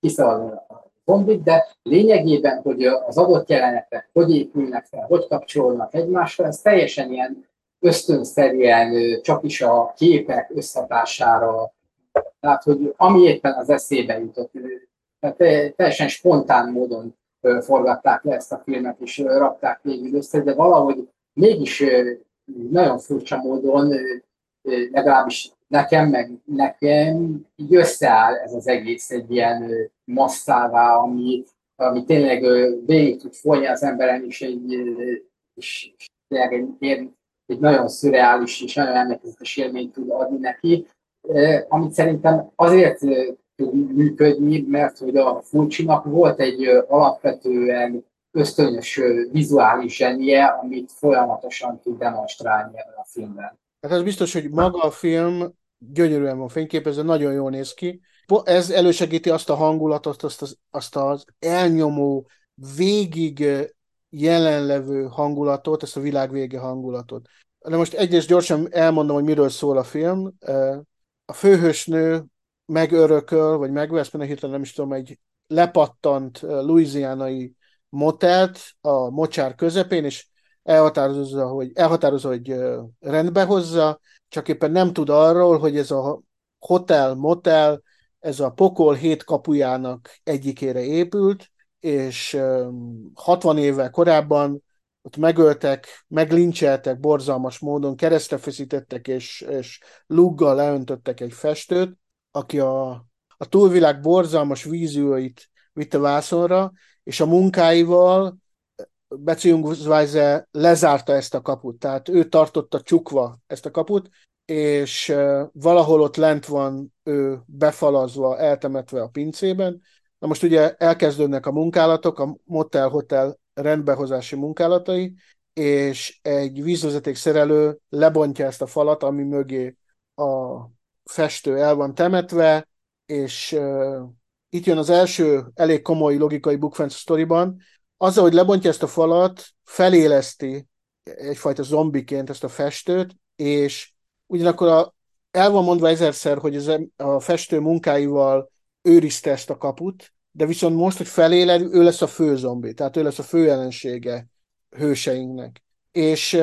kiszalad 0.00 0.52
a 0.68 0.87
zombik, 1.08 1.42
de 1.42 1.66
lényegében, 1.82 2.60
hogy 2.62 2.84
az 2.84 3.18
adott 3.18 3.48
jelenetek 3.48 4.08
hogy 4.12 4.36
épülnek 4.36 4.84
fel, 4.84 5.04
hogy 5.08 5.26
kapcsolnak 5.28 5.94
egymásra, 5.94 6.46
ez 6.46 6.60
teljesen 6.60 7.12
ilyen 7.12 7.46
ösztönszerűen 7.80 9.20
csak 9.22 9.44
is 9.44 9.60
a 9.60 9.92
képek 9.96 10.50
összhatására, 10.54 11.72
tehát 12.40 12.62
hogy 12.62 12.94
ami 12.96 13.20
éppen 13.20 13.52
az 13.52 13.70
eszébe 13.70 14.18
jutott, 14.18 14.52
tehát 15.20 15.36
teljesen 15.76 16.08
spontán 16.08 16.72
módon 16.72 17.16
forgatták 17.60 18.22
le 18.22 18.34
ezt 18.34 18.52
a 18.52 18.62
filmet, 18.64 19.00
és 19.00 19.18
rakták 19.18 19.80
végül 19.82 20.14
össze, 20.14 20.40
de 20.40 20.54
valahogy 20.54 21.08
mégis 21.32 21.84
nagyon 22.70 22.98
furcsa 22.98 23.36
módon, 23.36 23.94
legalábbis 24.92 25.52
nekem, 25.66 26.08
meg 26.08 26.30
nekem 26.44 27.46
így 27.56 27.74
összeáll 27.74 28.34
ez 28.34 28.52
az 28.54 28.68
egész 28.68 29.10
egy 29.10 29.30
ilyen 29.30 29.90
masszává, 30.04 30.94
ami, 30.94 31.44
ami 31.76 32.04
tényleg 32.04 32.42
végig 32.86 33.20
tud 33.20 33.34
folyni 33.34 33.66
az 33.66 33.82
emberen, 33.82 34.24
és 34.24 34.40
egy, 34.42 34.72
és, 35.54 35.92
és 35.96 36.06
egy, 36.28 36.68
egy 36.78 37.10
egy 37.48 37.58
nagyon 37.58 37.88
szürreális 37.88 38.62
és 38.62 38.74
nagyon 38.74 38.96
emlékezetes 38.96 39.56
élményt 39.56 39.92
tud 39.92 40.10
adni 40.10 40.38
neki, 40.38 40.86
amit 41.68 41.92
szerintem 41.92 42.50
azért 42.54 42.98
tud 43.56 43.94
működni, 43.94 44.60
mert 44.60 44.98
hogy 44.98 45.16
a 45.16 45.40
Fulcsinak 45.42 46.04
volt 46.04 46.40
egy 46.40 46.66
alapvetően 46.88 48.04
ösztönös 48.30 49.00
vizuális 49.32 49.96
zsenie, 49.96 50.44
amit 50.44 50.92
folyamatosan 50.92 51.80
tud 51.80 51.98
demonstrálni 51.98 52.78
ebben 52.78 52.94
a 52.96 53.04
filmben. 53.04 53.58
Hát 53.80 53.92
az 53.92 54.02
biztos, 54.02 54.32
hogy 54.32 54.50
maga 54.50 54.82
a 54.82 54.90
film 54.90 55.52
gyönyörűen 55.78 56.38
van 56.38 56.48
fényképezve, 56.48 57.02
nagyon 57.02 57.32
jól 57.32 57.50
néz 57.50 57.72
ki. 57.72 58.00
Ez 58.44 58.70
elősegíti 58.70 59.30
azt 59.30 59.50
a 59.50 59.54
hangulatot, 59.54 60.22
azt 60.22 60.42
az, 60.42 60.56
azt 60.70 60.96
az 60.96 61.24
elnyomó, 61.38 62.28
végig 62.76 63.48
jelenlevő 64.10 65.06
hangulatot, 65.06 65.82
ezt 65.82 65.96
a 65.96 66.00
világvége 66.00 66.58
hangulatot. 66.58 67.28
De 67.68 67.76
most 67.76 67.94
egyrészt 67.94 68.28
gyorsan 68.28 68.72
elmondom, 68.72 69.14
hogy 69.14 69.24
miről 69.24 69.48
szól 69.48 69.78
a 69.78 69.84
film. 69.84 70.34
A 71.24 71.32
főhősnő 71.32 72.24
megörököl, 72.66 73.56
vagy 73.56 73.70
megvesz, 73.70 74.10
mert 74.10 74.28
hirtelen 74.28 74.54
nem 74.54 74.64
is 74.64 74.72
tudom, 74.72 74.92
egy 74.92 75.18
lepattant 75.46 76.40
louisianai 76.40 77.54
motelt 77.88 78.60
a 78.80 79.10
mocsár 79.10 79.54
közepén, 79.54 80.04
és 80.04 80.27
elhatározza, 80.68 81.46
hogy, 81.46 81.70
elhatározza, 81.74 82.28
hogy 82.28 82.54
rendbe 83.00 83.44
hozza, 83.44 84.00
csak 84.28 84.48
éppen 84.48 84.70
nem 84.70 84.92
tud 84.92 85.08
arról, 85.08 85.58
hogy 85.58 85.76
ez 85.76 85.90
a 85.90 86.20
hotel, 86.58 87.14
motel, 87.14 87.82
ez 88.18 88.40
a 88.40 88.50
pokol 88.50 88.94
hét 88.94 89.24
kapujának 89.24 90.18
egyikére 90.22 90.80
épült, 90.80 91.50
és 91.80 92.38
60 93.14 93.58
évvel 93.58 93.90
korábban 93.90 94.62
ott 95.02 95.16
megöltek, 95.16 96.04
meglincseltek 96.08 97.00
borzalmas 97.00 97.58
módon, 97.58 97.96
keresztre 97.96 98.36
feszítettek, 98.36 99.08
és, 99.08 99.40
és 99.40 99.80
luggal 100.06 100.54
leöntöttek 100.54 101.20
egy 101.20 101.32
festőt, 101.32 101.96
aki 102.30 102.58
a, 102.58 102.90
a 103.36 103.48
túlvilág 103.48 104.00
borzalmas 104.00 104.64
vízióit 104.64 105.50
vitte 105.72 105.98
vászonra, 105.98 106.72
és 107.02 107.20
a 107.20 107.26
munkáival 107.26 108.38
Beziehungsweise 109.08 110.48
lezárta 110.50 111.12
ezt 111.12 111.34
a 111.34 111.40
kaput, 111.40 111.78
tehát 111.78 112.08
ő 112.08 112.24
tartotta 112.24 112.80
csukva 112.80 113.38
ezt 113.46 113.66
a 113.66 113.70
kaput, 113.70 114.08
és 114.44 115.14
valahol 115.52 116.00
ott 116.00 116.16
lent 116.16 116.46
van 116.46 116.94
ő 117.02 117.40
befalazva, 117.46 118.38
eltemetve 118.38 119.02
a 119.02 119.08
pincében. 119.08 119.82
Na 120.18 120.26
most 120.26 120.42
ugye 120.42 120.74
elkezdődnek 120.74 121.46
a 121.46 121.52
munkálatok, 121.52 122.18
a 122.18 122.36
motel-hotel 122.44 123.38
rendbehozási 123.54 124.36
munkálatai, 124.36 125.14
és 125.52 126.18
egy 126.22 126.62
vízvezeték 126.62 127.16
szerelő 127.16 127.78
lebontja 127.88 128.46
ezt 128.46 128.62
a 128.62 128.66
falat, 128.66 129.02
ami 129.02 129.22
mögé 129.22 129.76
a 130.14 130.58
festő 131.04 131.58
el 131.58 131.74
van 131.74 131.94
temetve, 131.94 132.68
és 133.06 133.52
uh, 133.52 134.08
itt 134.48 134.64
jön 134.64 134.78
az 134.78 134.90
első 134.90 135.44
elég 135.54 135.82
komoly 135.82 136.16
logikai 136.16 136.56
bukfenc 136.56 136.94
sztoriban, 136.94 137.56
azzal, 137.98 138.22
hogy 138.22 138.32
lebontja 138.32 138.70
ezt 138.70 138.82
a 138.82 138.86
falat, 138.86 139.46
feléleszti 139.64 140.66
egyfajta 141.02 141.62
zombiként 141.62 142.30
ezt 142.30 142.44
a 142.44 142.48
festőt, 142.48 143.14
és 143.36 143.92
ugyanakkor 144.26 144.68
a, 144.68 144.94
el 145.30 145.50
van 145.50 145.64
mondva 145.64 145.88
ezerszer, 145.88 146.38
hogy 146.38 146.56
ez 146.56 146.70
a 146.96 147.20
festő 147.20 147.60
munkáival 147.60 148.50
őrizte 148.82 149.30
ezt 149.30 149.50
a 149.50 149.56
kaput, 149.56 150.12
de 150.30 150.46
viszont 150.46 150.76
most, 150.76 150.96
hogy 150.96 151.06
feléled, 151.06 151.74
ő 151.74 151.82
lesz 151.82 152.02
a 152.02 152.06
fő 152.06 152.36
zombi, 152.36 152.74
tehát 152.74 152.96
ő 152.96 153.02
lesz 153.02 153.18
a 153.18 153.22
fő 153.22 153.50
ellensége 153.50 154.26
hőseinknek. 154.76 155.62
És 155.92 156.40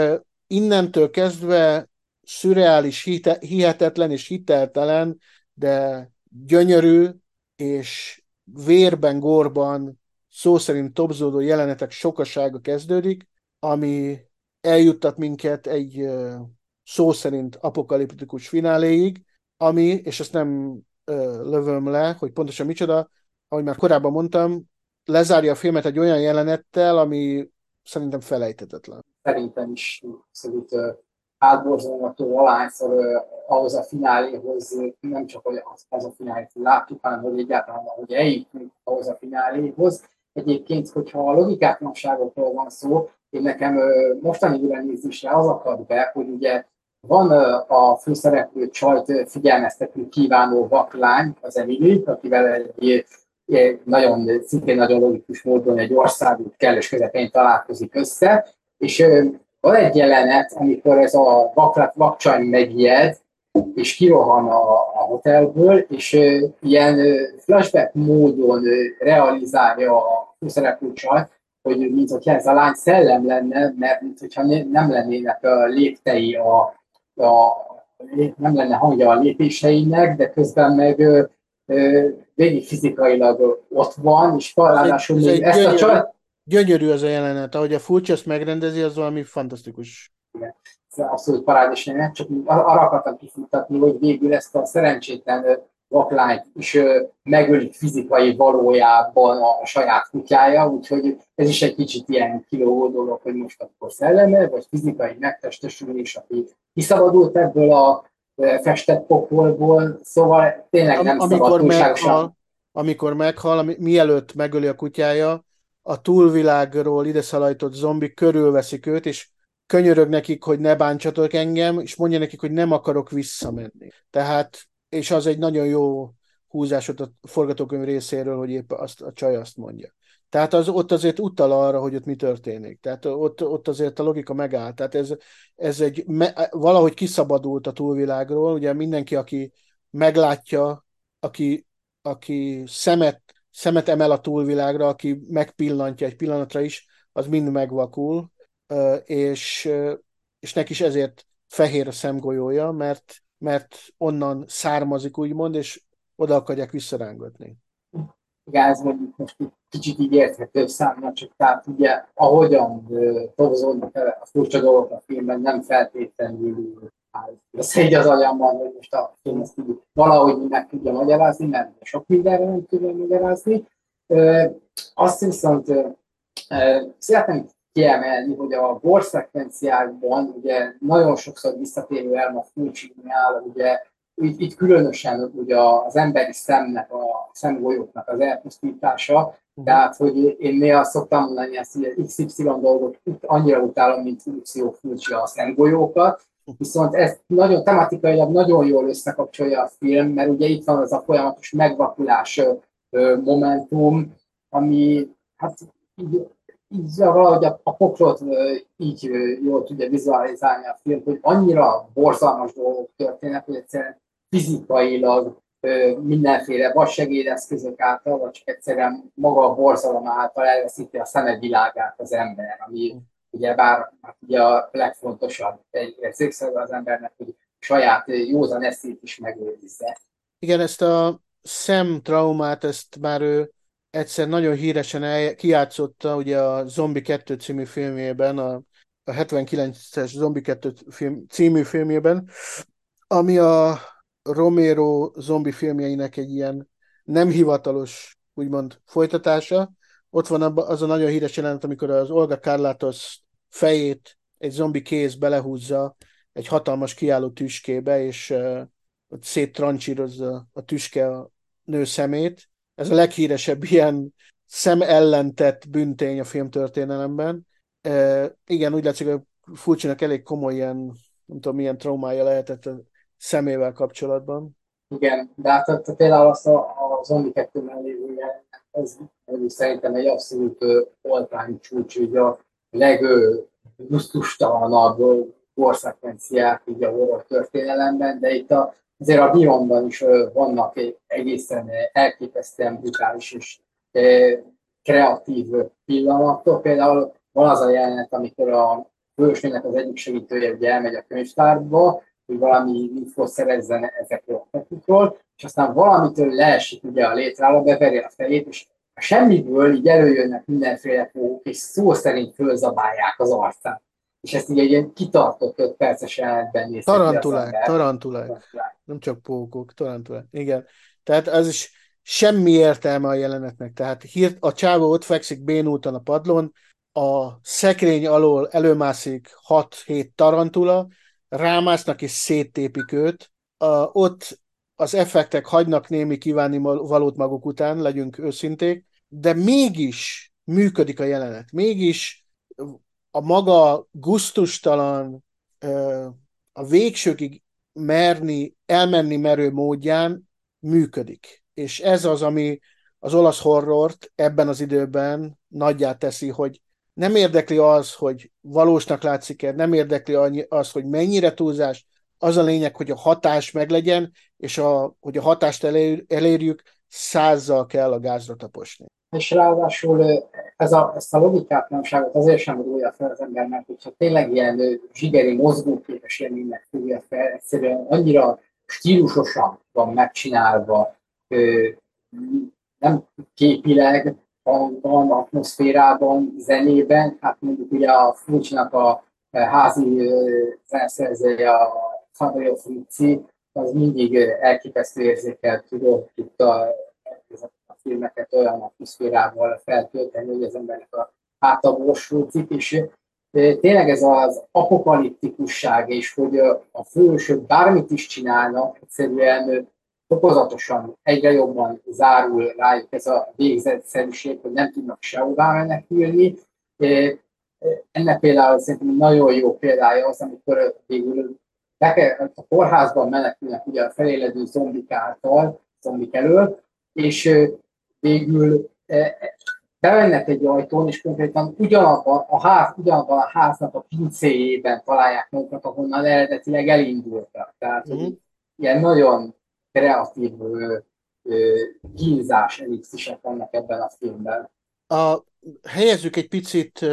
innentől 0.48 1.10
kezdve 1.10 1.90
szürreális, 2.24 3.04
hihetetlen 3.40 4.12
és 4.12 4.28
hiteltelen, 4.28 5.20
de 5.54 6.10
gyönyörű 6.46 7.10
és 7.56 8.22
vérben, 8.44 9.20
gorban 9.20 10.00
szó 10.36 10.58
szerint 10.58 10.94
topzódó 10.94 11.40
jelenetek 11.40 11.92
sokasága 11.92 12.60
kezdődik, 12.60 13.28
ami 13.60 14.20
eljuttat 14.62 15.18
minket 15.18 15.68
egy 15.68 16.10
szó 16.84 17.12
szerint 17.12 17.56
apokaliptikus 17.56 18.48
fináléig, 18.48 19.26
ami, 19.58 19.86
és 19.86 20.20
ezt 20.20 20.34
nem 20.34 20.80
lövöm 21.44 21.88
le, 21.88 22.16
hogy 22.20 22.32
pontosan 22.32 22.66
micsoda, 22.66 23.10
ahogy 23.48 23.64
már 23.64 23.76
korábban 23.76 24.12
mondtam, 24.12 24.64
lezárja 25.06 25.52
a 25.52 25.56
filmet 25.56 25.86
egy 25.86 26.00
olyan 26.00 26.22
jelenettel, 26.22 26.98
ami 26.98 27.50
szerintem 27.84 28.20
felejtetetlen. 28.20 29.06
Szerintem 29.24 29.72
is 29.72 30.04
szerint 30.32 30.70
átborzolható 31.38 32.38
alányszor 32.38 33.26
ahhoz 33.48 33.74
a 33.74 33.84
fináléhoz, 33.84 34.82
nem 35.00 35.26
csak 35.26 35.44
hogy 35.44 35.62
az, 35.74 35.86
az 35.90 36.06
a 36.06 36.12
finálét 36.12 36.52
láttuk, 36.54 37.00
hanem 37.02 37.22
hogy 37.22 37.40
egyáltalán, 37.40 37.84
hogy 37.84 38.14
eljutunk 38.14 38.72
ahhoz 38.84 39.08
a 39.08 39.16
fináléhoz. 39.16 40.14
Egyébként, 40.36 40.90
hogyha 40.90 41.30
a 41.30 41.34
logikátlanságokról 41.34 42.54
van 42.54 42.70
szó, 42.70 43.10
én 43.30 43.42
nekem 43.42 43.80
mostani 44.22 44.64
ülenézésre 44.64 45.38
az 45.38 45.48
akad 45.48 45.86
be, 45.86 46.12
hogy 46.14 46.30
ugye 46.30 46.64
van 47.08 47.32
a 47.68 47.96
főszereplő 47.96 48.70
csajt 48.70 49.30
figyelmeztető 49.30 50.10
kívánó 50.10 50.68
vaklány, 50.68 51.34
az 51.42 51.58
Emily, 51.58 52.04
akivel 52.06 52.54
egy 52.54 53.06
nagyon, 53.84 54.42
szintén 54.46 54.76
nagyon 54.76 55.00
logikus 55.00 55.44
módon 55.44 55.78
egy 55.78 55.94
országút 55.94 56.56
kellős 56.58 56.90
közepén 56.90 57.32
találkozik 57.32 57.96
össze, 57.96 58.48
és 58.78 59.06
van 59.60 59.76
egy 59.76 59.96
jelenet, 59.96 60.54
amikor 60.56 60.98
ez 60.98 61.14
a 61.14 61.52
vaklat, 61.54 61.94
vakcsaj 61.96 62.44
megijed, 62.44 63.18
és 63.76 63.96
kirohan 63.96 64.48
a, 64.48 64.72
a 64.74 65.04
hotelből, 65.08 65.78
és 65.78 66.14
uh, 66.14 66.50
ilyen 66.62 67.00
uh, 67.00 67.16
flashback 67.38 67.94
módon 67.94 68.60
uh, 68.60 68.74
realizálja 69.00 69.98
a 69.98 70.25
főszereplő 70.40 70.94
csaj, 70.94 71.28
hogy 71.62 71.92
mint 71.92 72.10
hogyha 72.10 72.32
ez 72.32 72.48
a 72.48 72.54
lány 72.54 72.74
szellem 72.74 73.26
lenne, 73.26 73.74
mert 73.78 74.02
mint 74.02 74.20
hogyha 74.20 74.44
nem 74.72 74.90
lennének 74.90 75.44
a 75.44 75.66
léptei 75.66 76.36
a, 76.36 76.58
a 77.26 77.64
nem 78.38 78.56
lenne 78.56 78.76
hangja 78.76 79.10
a 79.10 79.20
lépéseinek, 79.20 80.18
de 80.18 80.30
közben 80.30 80.72
meg 80.72 80.98
végig 82.34 82.68
fizikailag 82.68 83.66
ott 83.70 83.94
van, 83.94 84.36
és 84.38 84.56
ráadásul 84.56 85.20
még 85.20 85.42
ezt 85.42 85.58
gyönyörű, 85.58 85.76
a 85.76 85.78
csaj... 85.78 86.14
Gyönyörű 86.44 86.90
az 86.90 87.02
a 87.02 87.08
jelenet, 87.08 87.56
ahogy 87.56 87.74
a 87.74 87.80
furcsa 87.80 88.14
ezt 88.14 88.26
megrendezi, 88.26 88.82
az 88.82 88.96
valami 88.96 89.24
fantasztikus. 89.24 90.14
Igen. 90.32 90.56
Abszolút 90.98 91.44
parádés 91.44 91.86
jelenet, 91.86 92.14
csak 92.16 92.28
arra 92.46 92.80
akartam 92.80 93.18
kifutatni, 93.18 93.80
hogy 93.80 94.00
végül 94.00 94.34
ezt 94.34 94.56
a 94.56 94.66
szerencsétlen 94.66 95.60
vaklányt 95.88 96.46
is 96.54 96.78
megölik 97.24 97.74
fizikai 97.74 98.36
valójában 98.36 99.42
a 99.42 99.66
saját 99.66 100.10
kutyája, 100.10 100.70
úgyhogy 100.70 101.18
ez 101.36 101.50
is 101.50 101.62
egy 101.62 101.76
kicsit 101.76 102.10
ilyen 102.10 102.46
kilógó 102.50 102.90
dolog, 102.90 103.20
hogy 103.22 103.34
most 103.34 103.62
akkor 103.62 103.92
szelleme, 103.92 104.48
vagy 104.48 104.66
fizikai 104.70 105.16
megtestesülés, 105.20 106.16
aki 106.16 106.46
kiszabadult 106.74 107.38
ebből 107.38 107.74
a 107.74 108.06
festett 108.62 109.06
pokolból, 109.06 110.00
szóval 110.04 110.68
tényleg 110.70 111.02
nem 111.02 111.20
Am- 111.20 111.32
amikor 111.32 111.50
szabad 111.50 111.66
meghal, 111.66 112.36
amikor 112.72 113.14
meghal, 113.14 113.58
ami, 113.58 113.76
mielőtt 113.80 114.34
megöli 114.34 114.68
a 114.68 114.76
kutyája, 114.76 115.44
a 115.82 116.02
túlvilágról 116.02 117.06
ide 117.06 117.22
szalajtott 117.22 117.74
zombi 117.74 118.14
körülveszik 118.14 118.86
őt, 118.86 119.06
és 119.06 119.30
könyörög 119.66 120.10
nekik, 120.10 120.44
hogy 120.44 120.60
ne 120.60 120.76
bántsatok 120.76 121.34
engem, 121.34 121.80
és 121.80 121.96
mondja 121.96 122.20
nekik, 122.20 122.40
hogy 122.40 122.52
nem 122.52 122.72
akarok 122.72 123.10
visszamenni. 123.10 123.92
Tehát, 124.10 124.58
és 124.90 125.12
az 125.12 125.26
egy 125.26 125.38
nagyon 125.38 125.66
jó 125.66 126.14
húzás 126.48 126.88
ott 126.88 127.00
a 127.00 127.12
forgatókönyv 127.22 127.84
részéről, 127.84 128.38
hogy 128.38 128.50
épp 128.50 128.72
azt, 128.72 129.02
a 129.02 129.14
csaj 129.14 129.36
azt 129.36 129.58
mondja. 129.58 129.94
Tehát 130.30 130.54
az, 130.54 130.70
ott 130.70 130.92
azért 130.92 131.20
utal 131.20 131.52
arra, 131.52 131.80
hogy 131.80 131.96
ott 131.96 132.06
mi 132.06 132.16
történik. 132.16 132.80
Tehát 132.80 133.06
ott, 133.06 133.44
ott 133.44 133.68
azért 133.68 134.00
a 134.00 134.04
logika 134.04 134.34
megáll. 134.34 134.74
Tehát 134.74 134.96
ez, 134.96 135.14
ez 135.56 135.82
egy, 135.82 136.06
me, 136.08 136.48
valahogy 136.52 136.94
kiszabadult 136.94 137.68
a 137.68 137.72
túlvilágról. 137.72 138.54
Ugye 138.54 138.74
mindenki, 138.74 139.16
aki 139.16 139.54
meglátja, 139.90 140.86
aki, 141.20 141.68
aki 142.02 142.64
szemet, 142.68 143.22
szemet 143.52 143.90
emel 143.90 144.12
a 144.12 144.20
túlvilágra, 144.20 144.88
aki 144.88 145.22
megpillantja 145.28 146.08
egy 146.08 146.16
pillanatra 146.16 146.62
is, 146.62 146.88
az 147.12 147.28
mind 147.28 147.52
megvakul, 147.52 148.32
és, 149.06 149.70
és 150.40 150.54
neki 150.54 150.72
is 150.72 150.82
ezért 150.82 151.26
fehér 151.48 151.88
a 151.88 151.92
szemgolyója, 151.92 152.72
mert, 152.72 153.25
mert 153.46 153.76
onnan 153.98 154.44
származik, 154.48 155.18
úgymond, 155.18 155.56
és 155.56 155.84
oda 156.16 156.36
akarják 156.36 156.72
visszarángatni 156.72 157.58
gáz 158.52 158.82
mondjuk 158.82 159.18
most 159.18 159.36
kicsit 159.70 160.00
így 160.00 160.14
érthető 160.14 160.68
számra, 160.68 161.14
csak 161.14 161.32
tehát 161.38 161.68
ugye 161.68 162.06
ahogyan 162.14 162.88
tobzolnak 163.36 163.96
a 163.96 164.26
furcsa 164.26 164.60
dolgok 164.60 164.92
a 164.92 165.02
filmben, 165.06 165.42
nem 165.42 165.62
feltétlenül 165.62 166.90
ez 167.58 167.78
egy 167.78 167.94
az 167.94 168.06
agyamban, 168.06 168.56
hogy 168.58 168.74
most 168.76 168.94
a 168.94 169.18
film 169.22 169.42
ezt 169.42 169.58
így 169.58 169.82
valahogy 169.94 170.48
meg 170.50 170.68
tudja 170.68 170.92
magyarázni, 170.92 171.46
mert 171.46 171.72
sok 171.82 172.08
mindenre 172.08 172.46
nem 172.46 172.66
tudja 172.66 172.94
magyarázni. 172.94 173.68
Azt 174.94 175.20
viszont 175.20 175.72
szeretném 176.98 177.48
kiemelni, 177.76 178.36
hogy 178.36 178.54
a 178.54 178.80
borszekvenciákban 178.82 180.34
ugye 180.38 180.74
nagyon 180.80 181.16
sokszor 181.16 181.58
visszatérő 181.58 182.16
elma 182.16 182.42
Fulcinál, 182.54 183.44
ugye 183.54 183.82
itt, 184.22 184.40
itt 184.40 184.56
különösen 184.56 185.32
ugye 185.36 185.60
az 185.60 185.96
emberi 185.96 186.34
szemnek, 186.34 186.94
a 186.94 187.30
szemgolyóknak 187.34 188.10
az 188.10 188.20
elpusztítása, 188.20 189.20
uh-huh. 189.20 189.66
tehát, 189.66 189.96
hogy 189.96 190.36
én 190.40 190.58
néha 190.58 190.84
szoktam 190.84 191.24
mondani 191.24 191.58
ezt, 191.58 191.74
hogy 191.74 192.06
XY 192.06 192.44
dolgot 192.44 193.00
annyira 193.22 193.60
utálom, 193.60 194.04
mint 194.04 194.22
funkció 194.22 194.72
furcsa 194.72 195.22
a 195.22 195.28
szemgolyókat, 195.28 196.22
viszont 196.58 196.96
ez 196.96 197.20
nagyon 197.28 197.64
tematikailag 197.64 198.32
nagyon 198.32 198.66
jól 198.66 198.88
összekapcsolja 198.88 199.62
a 199.62 199.68
film, 199.80 200.08
mert 200.08 200.30
ugye 200.30 200.48
itt 200.48 200.66
van 200.66 200.78
az 200.78 200.92
a 200.92 201.02
folyamatos 201.02 201.52
megvakulás 201.52 202.42
momentum, 203.24 204.14
ami 204.50 205.10
hát 205.38 205.58
így 206.70 206.96
valahogy 206.98 207.46
a, 207.46 207.60
a 207.64 207.76
poklot 207.76 208.22
így 208.78 209.04
jól 209.44 209.64
tudja 209.64 209.90
vizualizálni 209.90 210.66
a 210.66 210.80
film, 210.84 211.02
hogy 211.04 211.20
annyira 211.22 211.90
borzalmas 211.94 212.54
dolgok 212.54 212.90
történnek, 212.96 213.46
hogy 213.46 213.56
egyszerűen 213.56 214.02
fizikailag 214.30 215.44
mindenféle 216.02 216.74
vagy 216.74 216.88
segédeszközök 216.88 217.82
által, 217.82 218.18
vagy 218.18 218.32
csak 218.32 218.48
egyszerűen 218.48 219.12
maga 219.14 219.50
a 219.50 219.56
borzalom 219.56 220.08
által 220.08 220.46
elveszíti 220.46 220.98
a 220.98 221.06
szeme 221.06 221.40
világát 221.40 222.00
az 222.00 222.14
ember, 222.14 222.58
ami 222.68 222.96
ugye 223.30 223.56
bár 223.56 223.92
hát 224.02 224.16
ugye 224.20 224.42
a 224.44 224.70
legfontosabb 224.72 225.60
egy 225.72 225.98
érzékszerve 226.02 226.62
az 226.62 226.72
embernek, 226.72 227.14
hogy 227.18 227.36
saját 227.60 228.08
józan 228.08 228.64
eszét 228.64 229.00
is 229.04 229.18
megőrizze. 229.18 229.98
Igen, 230.40 230.60
ezt 230.60 230.82
a 230.82 231.20
szemtraumát, 231.42 232.64
ezt 232.64 233.00
már 233.00 233.22
ő 233.22 233.52
egyszer 233.96 234.28
nagyon 234.28 234.56
híresen 234.56 235.04
el, 235.04 235.36
kiátszotta 235.36 236.16
ugye 236.16 236.42
a 236.42 236.68
Zombi 236.68 237.02
2 237.02 237.36
című 237.36 237.66
filmjében, 237.66 238.38
a, 238.38 238.54
a 239.04 239.12
79-es 239.12 240.08
Zombi 240.08 240.42
2 240.42 240.74
film, 240.90 241.26
című 241.28 241.64
filmjében, 241.64 242.30
ami 243.08 243.38
a 243.38 243.80
Romero 244.24 245.12
zombi 245.16 245.52
filmjeinek 245.52 246.18
egy 246.18 246.32
ilyen 246.32 246.70
nem 247.04 247.30
hivatalos, 247.30 248.18
úgymond 248.34 248.82
folytatása. 248.86 249.72
Ott 250.10 250.28
van 250.28 250.42
az 250.58 250.82
a 250.82 250.86
nagyon 250.86 251.10
híres 251.10 251.38
jelenet, 251.38 251.64
amikor 251.64 251.90
az 251.90 252.10
Olga 252.10 252.40
Carlatos 252.40 253.20
fejét 253.50 254.18
egy 254.38 254.52
zombi 254.52 254.82
kéz 254.82 255.16
belehúzza 255.16 255.96
egy 256.34 256.48
hatalmas 256.48 256.94
kiálló 256.94 257.30
tüskébe, 257.30 258.04
és 258.04 258.30
uh, 258.30 258.62
széttrancsírozza 259.22 260.48
a 260.54 260.62
tüske 260.62 261.08
a 261.08 261.32
nő 261.64 261.84
szemét. 261.84 262.50
Ez 262.76 262.90
a 262.90 262.96
leghíresebb 262.96 263.64
ilyen 263.64 264.14
szemellentett 264.46 265.70
büntény 265.70 266.20
a 266.20 266.24
filmtörténelemben. 266.24 267.48
Uh, 267.88 268.26
igen, 268.46 268.74
úgy 268.74 268.84
látszik, 268.84 269.08
hogy 269.08 269.22
Fulcsinak 269.54 270.02
elég 270.02 270.24
komoly 270.24 270.54
ilyen, 270.54 270.78
nem 271.26 271.40
tudom, 271.40 271.56
milyen 271.56 271.78
traumája 271.78 272.24
lehetett 272.24 272.66
a 272.66 272.82
szemével 273.18 273.72
kapcsolatban. 273.72 274.58
Igen, 274.88 275.32
de 275.36 275.52
hát, 275.52 275.68
hát 275.68 275.96
például 275.96 276.30
azt 276.30 276.48
a, 276.48 276.60
a 276.60 277.04
zombi 277.04 277.32
kettő 277.32 277.62
mellé, 277.62 277.98
ez, 278.72 278.98
ez 279.26 279.54
szerintem 279.54 279.96
egy 279.96 280.08
abszolút 280.08 280.66
oltány 281.02 281.60
csúcs, 281.60 281.98
hogy 281.98 282.18
a 282.18 282.40
leggusztustalanabb 282.70 285.34
korszekvenciák 285.56 286.62
így 286.66 286.84
a 286.84 286.90
horror 286.90 287.24
történelemben, 287.24 288.20
de 288.20 288.34
itt 288.34 288.52
a, 288.52 288.74
azért 289.00 289.20
a 289.20 289.30
Beyondban 289.30 289.88
is 289.88 290.04
vannak 290.34 290.80
egészen 291.08 291.70
elképesztően 291.92 292.80
brutális 292.80 293.32
és 293.32 293.60
kreatív 294.84 295.48
pillanatok. 295.86 296.62
Például 296.62 297.14
van 297.32 297.50
az 297.50 297.62
a 297.62 297.70
jelenet, 297.70 298.14
amikor 298.14 298.50
a 298.50 298.90
hősnőnek 299.16 299.66
az 299.66 299.76
egyik 299.76 299.98
segítője 299.98 300.52
ugye 300.52 300.72
elmegy 300.72 300.96
a 300.96 301.06
könyvtárba, 301.08 302.04
hogy 302.26 302.38
valami 302.38 302.92
infót 302.96 303.28
szerezzen 303.28 303.92
ezekről 304.02 304.38
a 304.38 304.48
kapukról, 304.52 305.18
és 305.38 305.44
aztán 305.44 305.74
valamitől 305.74 306.34
leesik 306.34 306.84
ugye 306.84 307.06
a 307.06 307.14
létrára, 307.14 307.62
beveri 307.62 307.98
a 307.98 308.10
fejét, 308.10 308.48
és 308.48 308.68
a 308.94 309.02
semmiből 309.02 309.74
így 309.74 309.88
előjönnek 309.88 310.46
mindenféle 310.46 311.06
pók, 311.06 311.46
és 311.46 311.58
szó 311.58 311.94
szerint 311.94 312.34
fölzabálják 312.34 313.16
az 313.18 313.32
arcát. 313.32 313.82
És 314.26 314.34
ezt 314.34 314.50
így 314.50 314.60
egy 314.60 314.70
ilyen 314.70 314.94
kitartott 314.94 315.60
öt 315.60 315.76
perces 315.76 316.18
jelenetben 316.18 316.70
néztek 316.70 316.96
Tarantulák, 316.96 317.66
tarantulák. 317.66 318.26
tarantulák. 318.28 318.74
Nem 318.84 319.00
csak 319.00 319.22
pókok, 319.22 319.74
tarantulák. 319.74 320.26
Igen. 320.32 320.66
Tehát 321.04 321.28
az 321.28 321.48
is 321.48 321.72
semmi 322.02 322.52
értelme 322.52 323.08
a 323.08 323.14
jelenetnek. 323.14 323.74
Tehát 323.74 324.02
hírt, 324.02 324.38
a 324.40 324.54
csávó 324.54 324.92
ott 324.92 325.04
fekszik 325.04 325.44
bénultan 325.44 325.96
a 325.96 326.00
padlón, 326.00 326.54
a 326.92 327.40
szekrény 327.42 328.08
alól 328.08 328.48
előmászik 328.50 329.30
6-7 329.48 330.10
tarantula, 330.16 330.88
rámásznak 331.30 332.02
és 332.02 332.12
széttépik 332.12 332.92
őt, 332.92 333.32
a, 333.58 333.84
ott 333.92 334.40
az 334.76 334.94
effektek 334.94 335.46
hagynak 335.46 335.90
némi 335.90 336.18
kívánni 336.18 336.58
valót 336.58 337.18
maguk 337.18 337.46
után, 337.46 337.82
legyünk 337.82 338.18
őszinték, 338.18 338.86
de 339.08 339.34
mégis 339.34 340.34
működik 340.44 341.00
a 341.00 341.04
jelenet. 341.04 341.52
Mégis 341.52 342.26
a 343.16 343.22
maga 343.22 343.88
guztustalan, 343.92 345.24
a 346.52 346.66
végsőkig 346.66 347.42
merni, 347.74 348.56
elmenni 348.66 349.18
merő 349.18 349.52
módján 349.52 350.30
működik. 350.60 351.44
És 351.54 351.80
ez 351.80 352.06
az, 352.06 352.22
ami 352.22 352.60
az 353.00 353.14
olasz 353.14 353.42
horrort 353.42 354.12
ebben 354.16 354.48
az 354.48 354.60
időben 354.60 355.40
nagyját 355.48 356.00
teszi, 356.00 356.30
hogy 356.30 356.62
nem 356.94 357.16
érdekli 357.16 357.58
az, 357.58 357.94
hogy 357.94 358.32
valósnak 358.42 359.04
látszik-e, 359.04 359.52
nem 359.52 359.74
érdekli 359.74 360.46
az, 360.50 360.72
hogy 360.72 360.86
mennyire 360.86 361.34
túlzás, 361.34 361.86
az 362.18 362.38
a 362.38 362.44
lényeg, 362.44 362.76
hogy 362.76 362.92
a 362.92 362.96
hatás 362.96 363.52
meglegyen, 363.52 364.12
és 364.38 364.58
a, 364.58 364.96
hogy 365.00 365.18
a 365.18 365.22
hatást 365.22 365.64
elér, 365.64 366.04
elérjük, 366.08 366.64
százzal 366.88 367.66
kell 367.66 367.92
a 367.92 368.00
gázra 368.00 368.36
taposni. 368.36 368.86
És 369.16 369.32
ráadásul 369.32 370.30
ez 370.58 370.72
a, 370.72 370.94
ezt 370.96 371.14
a 371.14 371.18
logikátlanságot 371.18 372.16
azért 372.16 372.40
sem 372.40 372.62
rúlja 372.62 372.92
fel 372.92 373.12
az 373.12 373.22
ember, 373.22 373.48
mert 373.48 373.66
hogyha 373.66 373.92
tényleg 373.98 374.34
ilyen 374.34 374.82
zsigeri 374.94 375.36
mozgóképes 375.36 376.20
élménynek 376.20 376.68
fogja 376.72 377.02
fel, 377.10 377.28
egyszerűen 377.28 377.86
annyira 377.90 378.40
stílusosan 378.66 379.60
van 379.72 379.94
megcsinálva, 379.94 380.96
nem 382.78 383.04
képileg, 383.34 384.16
hangban, 384.44 385.12
atmoszférában, 385.12 386.34
zenében, 386.38 387.18
hát 387.22 387.38
mondjuk 387.40 387.72
ugye 387.72 387.92
a 387.92 388.14
Fulcsnak 388.14 388.74
a 388.74 389.04
házi 389.32 390.12
zeneszerzője, 390.68 391.52
a 391.52 391.74
Fabio 392.12 392.56
Frizzi, 392.56 393.26
az 393.54 393.72
mindig 393.72 394.16
elképesztő 394.42 395.02
érzékel 395.02 395.64
tudott, 395.70 396.12
tudta 396.16 396.76
filmeket 397.88 398.34
olyan 398.34 398.62
atmoszférával 398.62 399.62
feltölteni, 399.64 400.34
hogy 400.34 400.44
az 400.44 400.56
embernek 400.56 400.96
a 400.96 401.14
hátaborsultik, 401.40 402.50
és 402.50 402.84
tényleg 403.32 403.90
ez 403.90 404.04
az 404.04 404.44
apokaliptikusság, 404.52 405.90
és 405.90 406.14
hogy 406.14 406.38
a 406.72 406.84
fősök 406.84 407.42
bármit 407.42 407.92
is 407.92 408.08
csinálnak, 408.08 408.78
egyszerűen 408.82 409.70
fokozatosan 410.08 410.98
egyre 411.04 411.32
jobban 411.32 411.82
zárul 411.86 412.54
rájuk 412.58 412.94
ez 412.94 413.08
a 413.08 413.34
végzetszerűség, 413.36 414.40
hogy 414.42 414.52
nem 414.52 414.72
tudnak 414.72 414.98
sehová 415.02 415.54
menekülni. 415.54 416.36
Ennek 417.92 418.20
például 418.20 418.60
szerintem 418.60 418.96
nagyon 418.96 419.34
jó 419.34 419.58
példája 419.58 420.08
az, 420.08 420.22
amikor 420.22 420.76
végül 420.86 421.36
a 422.36 422.46
kórházban 422.50 423.10
menekülnek 423.10 423.68
ugye 423.68 423.84
a 423.84 423.92
feléledő 423.92 424.46
zombik 424.46 424.92
által, 424.92 425.60
zombik 425.82 426.16
elől, 426.16 426.60
és 426.94 427.32
végül 428.06 428.70
bemennek 429.80 430.28
egy 430.28 430.46
ajtón, 430.46 430.88
és 430.88 431.02
konkrétan 431.02 431.56
ugyanabban 431.58 432.26
a, 432.28 432.48
ház, 432.48 432.74
ugyanabban 432.78 433.18
a 433.18 433.28
háznak 433.28 433.76
a 433.76 433.86
pincéjében 433.90 434.82
találják 434.86 435.28
magukat, 435.30 435.66
ahonnan 435.66 436.06
eredetileg 436.06 436.68
elindultak. 436.68 437.56
Tehát 437.58 437.94
mm. 437.94 438.08
ilyen 438.56 438.80
nagyon 438.80 439.36
kreatív 439.72 440.32
kínzás 441.96 442.60
elixisek 442.60 443.22
vannak 443.22 443.54
ebben 443.54 443.82
a 443.82 443.90
filmben. 444.00 444.50
A, 444.88 445.24
helyezzük 445.70 446.16
egy 446.16 446.28
picit 446.28 446.86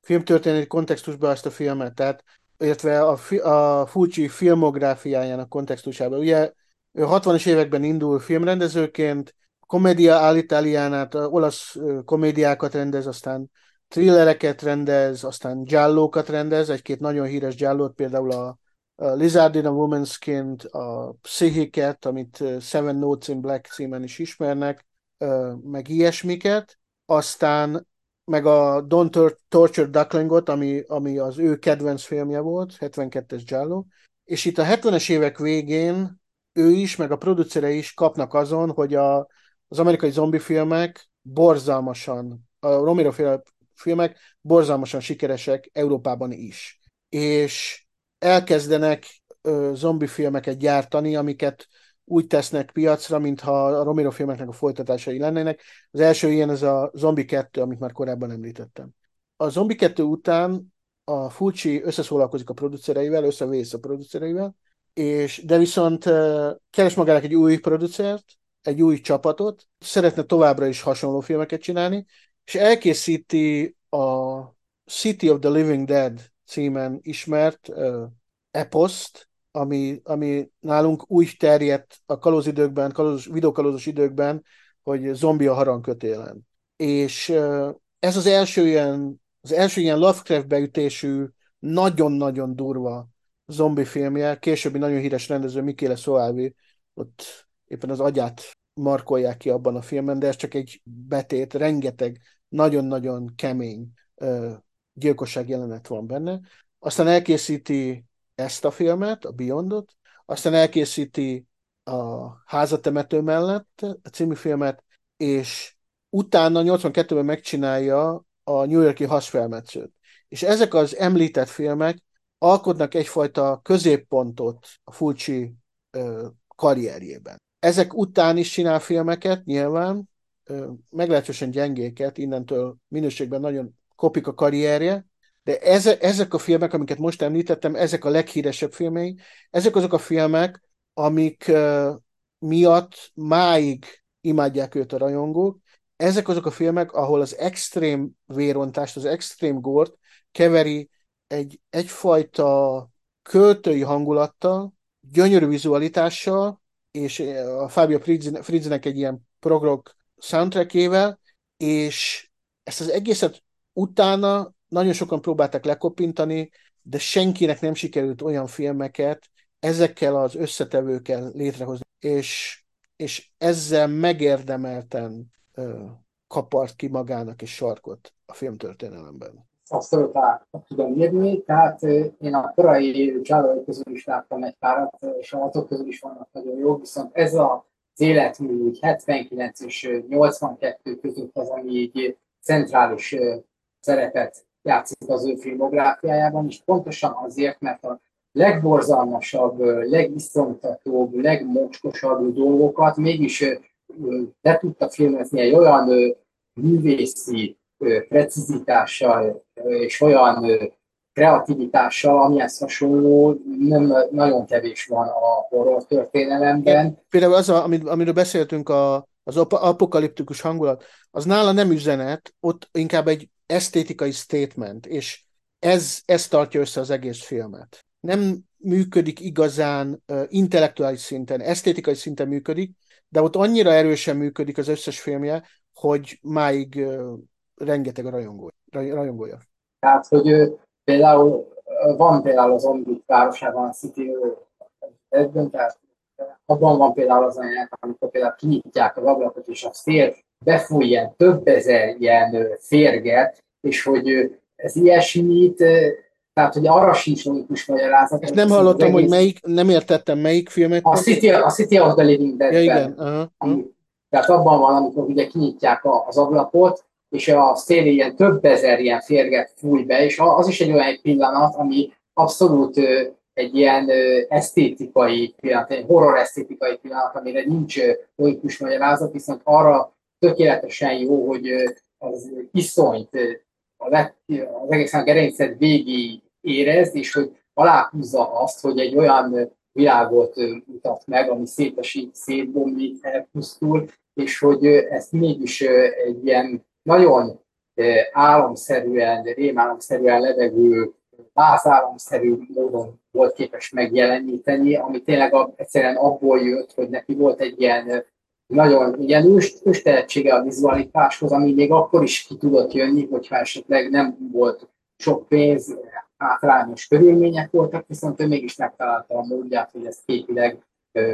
filmtörténeti 0.00 0.66
kontextusba 0.66 1.30
ezt 1.30 1.46
a 1.46 1.50
filmet, 1.50 1.94
tehát 1.94 2.24
illetve 2.58 3.02
a, 3.02 3.18
a 3.42 3.86
Fulci 3.86 4.28
filmográfiájának 4.28 5.48
kontextusában. 5.48 6.18
Ugye 6.18 6.52
ő 6.92 7.04
60-as 7.06 7.46
években 7.46 7.84
indul 7.84 8.18
filmrendezőként, 8.18 9.34
komédia 9.70 10.14
állitaliánát, 10.14 11.14
olasz 11.14 11.76
komédiákat 12.04 12.74
rendez, 12.74 13.06
aztán 13.06 13.50
thrillereket 13.88 14.62
rendez, 14.62 15.24
aztán 15.24 15.64
gyállókat 15.64 16.28
rendez, 16.28 16.68
egy-két 16.70 17.00
nagyon 17.00 17.26
híres 17.26 17.54
gyállót, 17.54 17.94
például 17.94 18.30
a 18.30 18.58
a 19.02 19.14
Lizard 19.14 19.54
in 19.54 19.66
a 19.66 19.70
Woman's 19.70 20.10
skin 20.10 20.56
a 20.70 21.12
Pszichiket, 21.12 22.04
amit 22.04 22.44
Seven 22.60 22.96
Notes 22.96 23.28
in 23.28 23.40
Black 23.40 23.66
címen 23.66 24.02
is 24.02 24.18
ismernek, 24.18 24.86
meg 25.62 25.88
ilyesmiket, 25.88 26.78
aztán 27.06 27.86
meg 28.24 28.46
a 28.46 28.86
Don't 28.86 29.36
Torture 29.48 29.86
Ducklingot, 29.86 30.48
ami, 30.48 30.82
ami 30.86 31.18
az 31.18 31.38
ő 31.38 31.56
kedvenc 31.56 32.02
filmje 32.02 32.40
volt, 32.40 32.76
72-es 32.78 33.42
Giallo, 33.44 33.84
és 34.24 34.44
itt 34.44 34.58
a 34.58 34.64
70-es 34.64 35.10
évek 35.10 35.38
végén 35.38 36.20
ő 36.52 36.70
is, 36.70 36.96
meg 36.96 37.10
a 37.10 37.18
producere 37.18 37.70
is 37.70 37.94
kapnak 37.94 38.34
azon, 38.34 38.70
hogy 38.70 38.94
a, 38.94 39.28
az 39.70 39.78
amerikai 39.78 40.10
zombi 40.10 40.38
filmek 40.38 41.10
borzalmasan, 41.22 42.48
a 42.58 42.68
Romero 42.68 43.12
filmek 43.74 44.18
borzalmasan 44.40 45.00
sikeresek 45.00 45.70
Európában 45.72 46.32
is. 46.32 46.80
És 47.08 47.84
elkezdenek 48.18 49.22
ö, 49.42 49.72
zombi 49.74 50.06
filmeket 50.06 50.58
gyártani, 50.58 51.16
amiket 51.16 51.68
úgy 52.04 52.26
tesznek 52.26 52.70
piacra, 52.72 53.18
mintha 53.18 53.66
a 53.66 53.82
Romero 53.82 54.10
filmeknek 54.10 54.48
a 54.48 54.52
folytatásai 54.52 55.18
lennének. 55.18 55.62
Az 55.90 56.00
első 56.00 56.30
ilyen 56.30 56.50
ez 56.50 56.62
a 56.62 56.90
Zombie 56.94 57.24
2, 57.24 57.60
amit 57.60 57.78
már 57.78 57.92
korábban 57.92 58.30
említettem. 58.30 58.90
a 59.36 59.48
Zombi 59.48 59.74
2 59.74 60.02
után 60.02 60.74
a 61.04 61.30
Fulci 61.30 61.82
összeszólalkozik 61.82 62.48
a 62.48 62.54
producereivel, 62.54 63.24
összevész 63.24 63.72
a 63.72 63.78
producereivel, 63.78 64.54
és, 64.92 65.42
de 65.44 65.58
viszont 65.58 66.04
keres 66.70 66.94
magának 66.94 67.24
egy 67.24 67.34
új 67.34 67.58
producert, 67.58 68.24
egy 68.62 68.82
új 68.82 69.00
csapatot, 69.00 69.66
szeretne 69.78 70.22
továbbra 70.22 70.66
is 70.66 70.80
hasonló 70.80 71.20
filmeket 71.20 71.60
csinálni, 71.60 72.06
és 72.44 72.54
elkészíti 72.54 73.76
a 73.88 74.38
City 74.86 75.30
of 75.30 75.38
the 75.38 75.50
Living 75.50 75.86
Dead 75.86 76.20
címen 76.46 76.98
ismert 77.02 77.68
uh, 77.68 78.02
eposzt, 78.50 79.28
ami, 79.50 80.00
ami 80.04 80.50
nálunk 80.60 81.10
úgy 81.10 81.34
terjedt 81.38 82.02
a 82.06 82.18
kalózidőkben, 82.18 82.92
kalóz, 82.92 83.26
videokalózos 83.26 83.86
időkben, 83.86 84.44
hogy 84.82 85.14
zombi 85.14 85.46
a 85.46 85.54
harangkötélen. 85.54 86.48
És 86.76 87.28
uh, 87.28 87.74
ez 87.98 88.16
az 88.16 88.26
első 88.26 88.66
ilyen, 88.66 89.20
az 89.40 89.52
első 89.52 89.80
ilyen 89.80 89.98
Lovecraft 89.98 90.46
beütésű, 90.46 91.24
nagyon-nagyon 91.58 92.56
durva 92.56 93.08
zombi 93.46 93.84
filmje, 93.84 94.38
későbbi 94.38 94.78
nagyon 94.78 95.00
híres 95.00 95.28
rendező 95.28 95.62
Mikéle 95.62 95.96
Soavi, 95.96 96.54
ott 96.94 97.48
éppen 97.70 97.90
az 97.90 98.00
agyát 98.00 98.42
markolják 98.74 99.36
ki 99.36 99.50
abban 99.50 99.76
a 99.76 99.82
filmben, 99.82 100.18
de 100.18 100.26
ez 100.26 100.36
csak 100.36 100.54
egy 100.54 100.80
betét, 100.84 101.54
rengeteg 101.54 102.20
nagyon-nagyon 102.48 103.34
kemény 103.36 103.92
uh, 104.14 104.52
gyilkosság 104.92 105.48
jelenet 105.48 105.86
van 105.86 106.06
benne. 106.06 106.40
Aztán 106.78 107.06
elkészíti 107.06 108.04
ezt 108.34 108.64
a 108.64 108.70
filmet, 108.70 109.24
a 109.24 109.32
Beyondot, 109.32 109.96
aztán 110.26 110.54
elkészíti 110.54 111.46
a 111.84 112.28
Házatemető 112.44 113.20
mellett 113.20 113.86
a 114.02 114.08
című 114.08 114.34
filmet, 114.34 114.84
és 115.16 115.76
utána 116.08 116.62
82-ben 116.64 117.24
megcsinálja 117.24 118.24
a 118.44 118.64
New 118.64 118.80
Yorki 118.80 119.04
hasfelmetszőt. 119.04 119.92
És 120.28 120.42
ezek 120.42 120.74
az 120.74 120.96
említett 120.96 121.48
filmek 121.48 121.98
alkotnak 122.38 122.94
egyfajta 122.94 123.60
középpontot 123.62 124.66
a 124.84 124.92
Fulci 124.92 125.54
ö, 125.90 126.26
karrierjében. 126.56 127.38
Ezek 127.60 127.94
után 127.94 128.36
is 128.36 128.50
csinál 128.50 128.80
filmeket, 128.80 129.44
nyilván, 129.44 130.08
meglehetősen 130.90 131.50
gyengéket, 131.50 132.18
innentől 132.18 132.76
minőségben 132.88 133.40
nagyon 133.40 133.78
kopik 133.96 134.26
a 134.26 134.34
karrierje, 134.34 135.06
de 135.42 135.58
eze, 135.58 135.98
ezek 135.98 136.34
a 136.34 136.38
filmek, 136.38 136.72
amiket 136.72 136.98
most 136.98 137.22
említettem, 137.22 137.74
ezek 137.74 138.04
a 138.04 138.08
leghíresebb 138.08 138.72
filmei, 138.72 139.16
ezek 139.50 139.76
azok 139.76 139.92
a 139.92 139.98
filmek, 139.98 140.62
amik 140.94 141.52
miatt 142.38 143.10
máig 143.14 143.84
imádják 144.20 144.74
őt 144.74 144.92
a 144.92 144.98
rajongók, 144.98 145.58
ezek 145.96 146.28
azok 146.28 146.46
a 146.46 146.50
filmek, 146.50 146.92
ahol 146.92 147.20
az 147.20 147.36
extrém 147.36 148.10
vérontást, 148.26 148.96
az 148.96 149.04
extrém 149.04 149.60
gort 149.60 149.94
keveri 150.32 150.90
egy, 151.26 151.60
egyfajta 151.70 152.88
költői 153.22 153.80
hangulattal, 153.80 154.74
gyönyörű 155.00 155.46
vizualitással, 155.46 156.59
és 156.90 157.20
a 157.58 157.68
Fabio 157.68 157.98
Fritznek 158.42 158.86
egy 158.86 158.96
ilyen 158.96 159.28
progrog 159.38 159.94
soundtrackével, 160.16 161.20
és 161.56 162.28
ezt 162.62 162.80
az 162.80 162.88
egészet 162.88 163.42
utána 163.72 164.54
nagyon 164.68 164.92
sokan 164.92 165.20
próbáltak 165.20 165.64
lekopintani, 165.64 166.50
de 166.82 166.98
senkinek 166.98 167.60
nem 167.60 167.74
sikerült 167.74 168.22
olyan 168.22 168.46
filmeket 168.46 169.30
ezekkel 169.58 170.16
az 170.16 170.34
összetevőkkel 170.34 171.30
létrehozni, 171.34 171.84
és, 171.98 172.62
és 172.96 173.30
ezzel 173.38 173.86
megérdemelten 173.86 175.32
ö, 175.52 175.84
kapart 176.26 176.76
ki 176.76 176.88
magának 176.88 177.42
és 177.42 177.54
sarkot 177.54 178.14
a 178.26 178.34
filmtörténelemben. 178.34 179.49
Abszolút 179.72 180.16
át 180.16 180.46
tudom 180.68 180.96
írni, 180.96 181.42
tehát 181.42 181.82
én 182.18 182.34
a 182.34 182.52
korai 182.54 183.20
Giallo 183.22 183.64
közül 183.64 183.92
is 183.92 184.04
láttam 184.04 184.42
egy 184.42 184.56
párat, 184.58 184.98
és 185.18 185.32
azok 185.32 185.68
közül 185.68 185.86
is 185.86 186.00
vannak 186.00 186.28
nagyon 186.32 186.56
jó, 186.56 186.76
viszont 186.76 187.16
ez 187.16 187.34
az 187.34 187.60
életmű 187.96 188.72
79 188.80 189.60
és 189.60 190.02
82 190.08 190.96
között 190.96 191.36
az, 191.36 191.48
ami 191.48 191.70
így 191.70 192.16
centrális 192.42 193.16
szerepet 193.80 194.46
játszik 194.62 195.08
az 195.08 195.26
ő 195.26 195.36
filmográfiájában, 195.36 196.46
és 196.46 196.62
pontosan 196.64 197.16
azért, 197.24 197.60
mert 197.60 197.84
a 197.84 198.00
legborzalmasabb, 198.32 199.58
legiszonytatóbb, 199.88 201.14
legmocskosabb 201.14 202.34
dolgokat 202.34 202.96
mégis 202.96 203.44
le 204.40 204.58
tudta 204.58 204.88
filmezni 204.88 205.40
egy 205.40 205.54
olyan 205.54 206.16
művészi 206.60 207.58
precizitással 208.08 209.44
és 209.64 210.00
olyan 210.00 210.46
kreativitással, 211.12 212.22
amihez 212.22 212.58
hasonló 212.58 213.40
nem 213.58 213.94
nagyon 214.10 214.46
kevés 214.46 214.86
van 214.86 215.08
a 215.08 215.46
horror 215.48 215.86
történelemben. 215.86 216.98
Például 217.08 217.34
az, 217.34 217.48
a, 217.48 217.64
amiről 217.64 218.12
beszéltünk, 218.12 218.68
a, 218.68 219.06
az 219.22 219.36
apokaliptikus 219.36 220.40
hangulat, 220.40 220.84
az 221.10 221.24
nála 221.24 221.52
nem 221.52 221.70
üzenet, 221.70 222.34
ott 222.40 222.68
inkább 222.72 223.08
egy 223.08 223.28
esztétikai 223.46 224.10
statement, 224.10 224.86
és 224.86 225.22
ez, 225.58 226.00
ez 226.04 226.28
tartja 226.28 226.60
össze 226.60 226.80
az 226.80 226.90
egész 226.90 227.22
filmet. 227.22 227.84
Nem 228.00 228.38
működik 228.56 229.20
igazán 229.20 230.02
intellektuális 230.28 231.00
szinten, 231.00 231.40
esztétikai 231.40 231.94
szinten 231.94 232.28
működik, 232.28 232.70
de 233.08 233.22
ott 233.22 233.36
annyira 233.36 233.72
erősen 233.72 234.16
működik 234.16 234.58
az 234.58 234.68
összes 234.68 235.00
filmje, 235.00 235.42
hogy 235.74 236.18
máig 236.22 236.86
rengeteg 237.64 238.06
a 238.06 238.10
rajongó, 238.10 238.50
rajongója. 238.72 239.38
Tehát, 239.78 240.06
hogy 240.06 240.32
uh, 240.32 240.58
például 240.84 241.48
van 241.96 242.22
például 242.22 242.52
az 242.52 242.64
Ombit 242.64 243.02
városában 243.06 243.68
a 243.68 243.72
City 243.72 244.16
Edben, 245.08 245.50
tehát 245.50 245.78
abban 246.46 246.78
van 246.78 246.92
például 246.92 247.24
az 247.24 247.36
anyag, 247.36 247.68
amikor 247.80 248.10
például 248.10 248.34
kinyitják 248.34 248.96
az 248.96 249.04
ablakot, 249.04 249.48
és 249.48 249.64
a 249.64 249.70
szél 249.72 250.14
befúj 250.44 250.84
ilyen 250.84 251.14
több 251.16 251.46
ezer 251.46 251.96
ilyen 251.98 252.48
férget, 252.58 253.44
és 253.60 253.82
hogy 253.84 254.38
ez 254.56 254.76
ilyesmit, 254.76 255.56
tehát 256.32 256.54
hogy 256.54 256.66
arra 256.66 256.92
sincs 256.92 257.24
logikus 257.24 257.66
magyarázat. 257.66 258.22
És 258.22 258.30
nem 258.30 258.48
hallottam, 258.48 258.88
egész... 258.88 259.00
hogy 259.00 259.08
melyik, 259.08 259.42
nem 259.42 259.68
értettem 259.68 260.18
melyik 260.18 260.48
filmet. 260.48 260.80
A 260.84 260.96
City, 260.96 261.30
a 261.30 261.50
City 261.50 261.80
of 261.80 261.94
the 261.94 262.04
Living 262.04 262.36
Dead. 262.36 262.52
Ja, 262.52 262.60
igen. 262.60 262.94
Uh-huh. 262.98 263.64
Tehát 264.08 264.28
abban 264.28 264.60
van, 264.60 264.74
amikor 264.74 265.04
ugye 265.04 265.26
kinyitják 265.26 265.82
az 266.06 266.18
ablakot, 266.18 266.84
és 267.10 267.28
a 267.28 267.54
szél 267.54 267.86
ilyen 267.86 268.16
több 268.16 268.44
ezer 268.44 268.80
ilyen 268.80 269.00
férget 269.00 269.52
fúj 269.56 269.82
be, 269.82 270.04
és 270.04 270.18
az 270.18 270.48
is 270.48 270.60
egy 270.60 270.72
olyan 270.72 270.98
pillanat, 271.02 271.54
ami 271.54 271.92
abszolút 272.12 272.76
egy 273.32 273.54
ilyen 273.56 273.90
esztétikai 274.28 275.34
pillanat, 275.40 275.70
egy 275.70 275.84
horror 275.86 276.18
esztétikai 276.18 276.76
pillanat, 276.76 277.16
amire 277.16 277.42
nincs 277.46 277.80
logikus 278.16 278.58
magyarázat, 278.58 279.12
viszont 279.12 279.40
arra 279.44 279.96
tökéletesen 280.18 280.92
jó, 280.92 281.26
hogy 281.26 281.50
az 281.98 282.32
iszonyt, 282.52 283.10
az 283.76 284.12
egészen 284.68 285.04
gerincet 285.04 285.58
végig 285.58 286.20
érezd, 286.40 286.96
és 286.96 287.12
hogy 287.12 287.36
aláhúzza 287.54 288.40
azt, 288.40 288.60
hogy 288.60 288.78
egy 288.78 288.96
olyan 288.96 289.56
világot 289.72 290.36
mutat 290.66 291.06
meg, 291.06 291.30
ami 291.30 291.46
szétesít, 291.46 292.14
szétbomlik, 292.14 293.04
elpusztul, 293.04 293.86
és 294.14 294.38
hogy 294.38 294.66
ezt 294.66 295.12
mégis 295.12 295.60
egy 296.06 296.26
ilyen 296.26 296.68
nagyon 296.82 297.40
álomszerűen, 298.12 299.22
rémálomszerűen 299.22 300.20
levegő, 300.20 300.92
vázálomszerű 301.32 302.36
módon 302.54 303.00
volt 303.10 303.34
képes 303.34 303.70
megjeleníteni, 303.70 304.76
ami 304.76 305.02
tényleg 305.02 305.34
egyszerűen 305.56 305.96
abból 305.96 306.40
jött, 306.40 306.72
hogy 306.72 306.88
neki 306.88 307.14
volt 307.14 307.40
egy 307.40 307.60
ilyen 307.60 308.04
nagyon 308.46 309.00
ilyen 309.00 309.26
ős, 309.26 309.82
tehetsége 309.82 310.34
a 310.34 310.42
vizualitáshoz, 310.42 311.32
ami 311.32 311.52
még 311.52 311.72
akkor 311.72 312.02
is 312.02 312.22
ki 312.22 312.36
tudott 312.36 312.72
jönni, 312.72 313.06
hogyha 313.06 313.36
esetleg 313.36 313.90
nem 313.90 314.16
volt 314.32 314.68
sok 314.96 315.28
pénz, 315.28 315.78
hátrányos 316.16 316.86
körülmények 316.86 317.50
voltak, 317.50 317.84
viszont 317.86 318.20
ő 318.20 318.26
mégis 318.26 318.56
megtalálta 318.56 319.18
a 319.18 319.26
módját, 319.26 319.70
hogy 319.70 319.86
ezt 319.86 320.04
képileg 320.04 320.58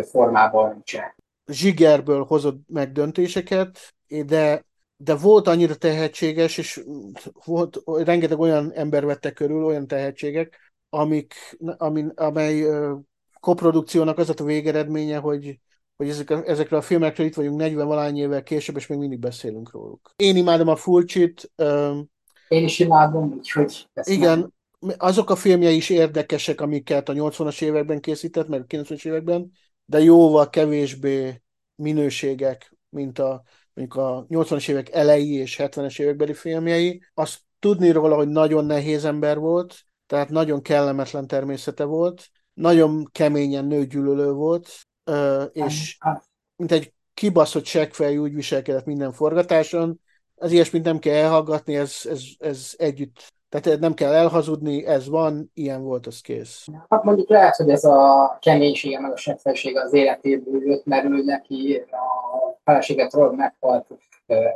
formában 0.02 0.70
öntse. 0.70 1.16
Zsigerből 1.46 2.24
hozott 2.24 2.60
meg 2.68 2.92
döntéseket, 2.92 3.78
de, 4.26 4.64
de 4.96 5.14
volt 5.14 5.46
annyira 5.46 5.74
tehetséges, 5.74 6.58
és 6.58 6.84
volt 7.44 7.82
rengeteg 7.84 8.38
olyan 8.38 8.72
ember 8.72 9.04
vette 9.04 9.32
körül, 9.32 9.64
olyan 9.64 9.86
tehetségek, 9.86 10.72
amik, 10.88 11.34
amin, 11.76 12.12
amely 12.14 12.64
koprodukciónak 13.40 14.18
az 14.18 14.32
a 14.36 14.44
végeredménye, 14.44 15.18
hogy 15.18 15.58
hogy 15.96 16.08
ezek 16.08 16.30
a, 16.30 16.42
ezekre 16.46 16.76
a 16.76 16.82
filmekről 16.82 17.26
itt 17.26 17.34
vagyunk 17.34 17.56
40 17.56 17.86
valány 17.86 18.18
évvel 18.18 18.42
később, 18.42 18.76
és 18.76 18.86
még 18.86 18.98
mindig 18.98 19.18
beszélünk 19.18 19.72
róluk. 19.72 20.12
Én 20.16 20.36
imádom 20.36 20.68
a 20.68 20.76
Fulcsit. 20.76 21.52
Én 22.48 22.64
is 22.64 22.78
imádom, 22.78 23.32
úgyhogy... 23.36 23.88
Igen, 24.02 24.54
nem. 24.78 24.94
azok 24.98 25.30
a 25.30 25.36
filmjei 25.36 25.76
is 25.76 25.90
érdekesek, 25.90 26.60
amiket 26.60 27.08
a 27.08 27.12
80-as 27.12 27.62
években 27.62 28.00
készített, 28.00 28.48
meg 28.48 28.60
a 28.60 28.64
90-es 28.64 29.06
években, 29.06 29.50
de 29.84 30.00
jóval 30.00 30.50
kevésbé 30.50 31.42
minőségek, 31.74 32.76
mint 32.88 33.18
a, 33.18 33.42
mondjuk 33.76 34.04
a 34.04 34.26
80-as 34.28 34.68
évek 34.68 34.90
elejé 34.90 35.32
és 35.32 35.56
70-es 35.62 36.00
évekbeli 36.00 36.32
filmjei. 36.32 37.02
Azt 37.14 37.40
tudni 37.58 37.90
róla, 37.90 38.14
hogy 38.16 38.28
nagyon 38.28 38.64
nehéz 38.64 39.04
ember 39.04 39.38
volt, 39.38 39.76
tehát 40.06 40.28
nagyon 40.28 40.62
kellemetlen 40.62 41.26
természete 41.26 41.84
volt, 41.84 42.30
nagyon 42.54 43.08
keményen 43.12 43.64
nőgyűlölő 43.64 44.32
volt, 44.32 44.68
és 45.52 45.98
mint 46.56 46.72
egy 46.72 46.92
kibaszott 47.14 47.64
seggfej 47.64 48.16
úgy 48.16 48.34
viselkedett 48.34 48.84
minden 48.84 49.12
forgatáson, 49.12 50.00
az 50.34 50.52
ilyesmit 50.52 50.84
nem 50.84 50.98
kell 50.98 51.14
elhallgatni, 51.14 51.76
ez, 51.76 52.00
ez, 52.04 52.22
ez 52.38 52.74
együtt 52.76 53.32
tehát 53.60 53.80
nem 53.80 53.94
kell 53.94 54.12
elhazudni, 54.12 54.86
ez 54.86 55.08
van, 55.08 55.50
ilyen 55.54 55.82
volt, 55.82 56.06
az 56.06 56.20
kész. 56.20 56.66
Hát 56.88 57.02
mondjuk 57.02 57.28
lehet, 57.28 57.56
hogy 57.56 57.68
ez 57.68 57.84
a 57.84 58.36
keménysége, 58.40 59.00
meg 59.00 59.12
a 59.12 59.16
seggfejsége 59.16 59.80
az 59.80 59.92
életéből 59.92 60.66
jött, 60.66 60.84
mert 60.84 61.04
ő 61.04 61.22
neki 61.24 61.84
a 61.90 62.58
feleséget 62.64 63.12
rólad 63.12 63.36
meghalt 63.36 63.86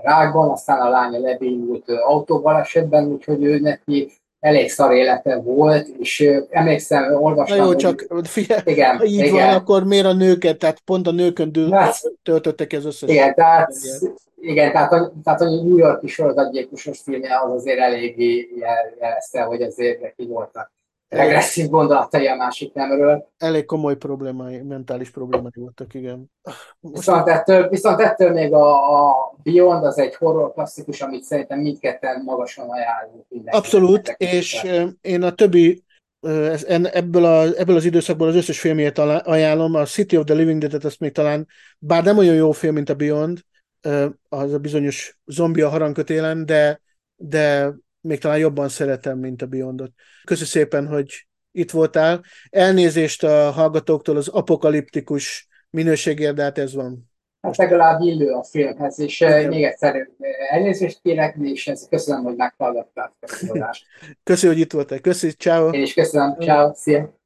rákban, 0.03 0.51
aztán 0.51 0.81
a 0.81 0.89
lánya 0.89 1.19
lebénult 1.19 1.91
autóbalesetben, 1.91 3.07
úgyhogy 3.07 3.45
ő 3.45 3.59
neki 3.59 4.11
elég 4.41 4.71
szar 4.71 4.93
élete 4.93 5.37
volt, 5.37 5.89
és 5.99 6.31
emlékszem, 6.51 7.15
olvastam... 7.15 7.59
Na 7.59 7.65
jó, 7.65 7.75
csak 7.75 8.07
figyelj, 8.23 8.61
igen, 8.65 8.97
ha 8.97 9.05
így 9.05 9.19
igen. 9.19 9.33
van, 9.33 9.55
akkor 9.55 9.85
miért 9.85 10.07
a 10.07 10.13
nőket, 10.13 10.59
tehát 10.59 10.81
pont 10.81 11.07
a 11.07 11.11
nőkön 11.11 11.73
hát, 11.73 12.01
töltöttek 12.23 12.73
ez 12.73 12.85
összes. 12.85 13.09
Igen, 13.09 13.35
tehát, 13.35 13.73
igen, 14.41 14.73
tehát, 14.73 14.93
a, 14.93 15.13
tehát 15.25 15.41
a 15.41 15.45
New 15.45 15.77
York-i 15.77 16.07
sorozatgyilkosos 16.07 17.01
filmje 17.01 17.41
az 17.45 17.53
azért 17.53 17.79
eléggé 17.79 18.49
jelezte, 18.99 19.43
hogy 19.43 19.63
azért 19.63 20.01
neki 20.01 20.27
voltak 20.27 20.73
regresszív 21.11 21.69
gondolatai 21.69 22.27
a 22.27 22.35
másik 22.35 22.73
nemről. 22.73 23.29
Elég 23.39 23.65
komoly 23.65 23.97
problémái, 23.97 24.61
mentális 24.61 25.11
problémái 25.11 25.53
voltak, 25.55 25.95
igen. 25.95 26.31
Most 26.81 26.97
viszont, 26.97 27.29
ettől, 27.29 27.69
viszont 27.69 28.01
ettől 28.01 28.33
még 28.33 28.53
a, 28.53 28.97
a 29.09 29.35
Beyond 29.43 29.85
az 29.85 29.99
egy 29.99 30.15
horror 30.15 30.53
klasszikus, 30.53 31.01
amit 31.01 31.23
szerintem 31.23 31.59
mindketten 31.59 32.23
magasan 32.25 32.69
ajánlunk. 32.69 33.25
Abszolút, 33.45 34.15
és 34.17 34.67
én 35.01 35.23
a 35.23 35.33
többi 35.33 35.85
ebből, 36.83 37.25
a, 37.25 37.43
ebből 37.43 37.77
az 37.77 37.85
időszakból 37.85 38.29
az 38.29 38.35
összes 38.35 38.61
filmjét 38.61 38.99
ajánlom. 38.99 39.75
A 39.75 39.85
City 39.85 40.17
of 40.17 40.25
the 40.25 40.35
Living 40.35 40.61
Dead-et 40.61 40.85
ezt 40.85 41.01
még 41.01 41.13
talán, 41.13 41.47
bár 41.79 42.05
nem 42.05 42.19
olyan 42.19 42.35
jó 42.35 42.53
film, 42.53 42.75
mint 42.75 42.89
a 42.89 42.95
Beyond, 42.95 43.39
az 44.29 44.53
a 44.53 44.59
bizonyos 44.59 45.19
zombi 45.27 45.61
a 45.61 45.69
harangkötélen, 45.69 46.47
de, 46.47 46.81
de 47.17 47.73
még 48.01 48.19
talán 48.19 48.39
jobban 48.39 48.69
szeretem, 48.69 49.19
mint 49.19 49.43
a 49.43 49.47
Beyondot. 49.47 49.91
Köszönöm 50.25 50.49
szépen, 50.49 50.87
hogy 50.87 51.27
itt 51.53 51.71
voltál. 51.71 52.23
Elnézést 52.51 53.25
a 53.25 53.51
hallgatóktól 53.51 54.17
az 54.17 54.29
apokaliptikus 54.29 55.49
minőségért, 55.71 56.35
de 56.35 56.43
hát 56.43 56.59
ez 56.59 56.75
van. 56.75 57.11
Hát 57.41 57.57
legalább 57.57 58.01
illő 58.01 58.33
a 58.33 58.45
filmhez, 58.45 58.99
és 58.99 59.21
Igen. 59.21 59.49
még 59.49 59.65
egyszer 59.65 60.09
elnézést 60.51 61.01
kérek, 61.03 61.37
és 61.41 61.67
ezt 61.67 61.89
köszönöm, 61.89 62.23
hogy 62.23 62.37
meghallgatták 62.37 63.13
a 63.21 63.27
Köszönöm, 64.23 64.55
hogy 64.55 64.65
itt 64.65 64.73
voltál. 64.73 64.99
Köszönöm, 64.99 65.35
ciao. 65.39 65.71
Én 65.71 65.83
is 65.83 65.95
köszönöm, 65.95 66.37
ciao, 66.39 66.75
szia. 66.75 67.20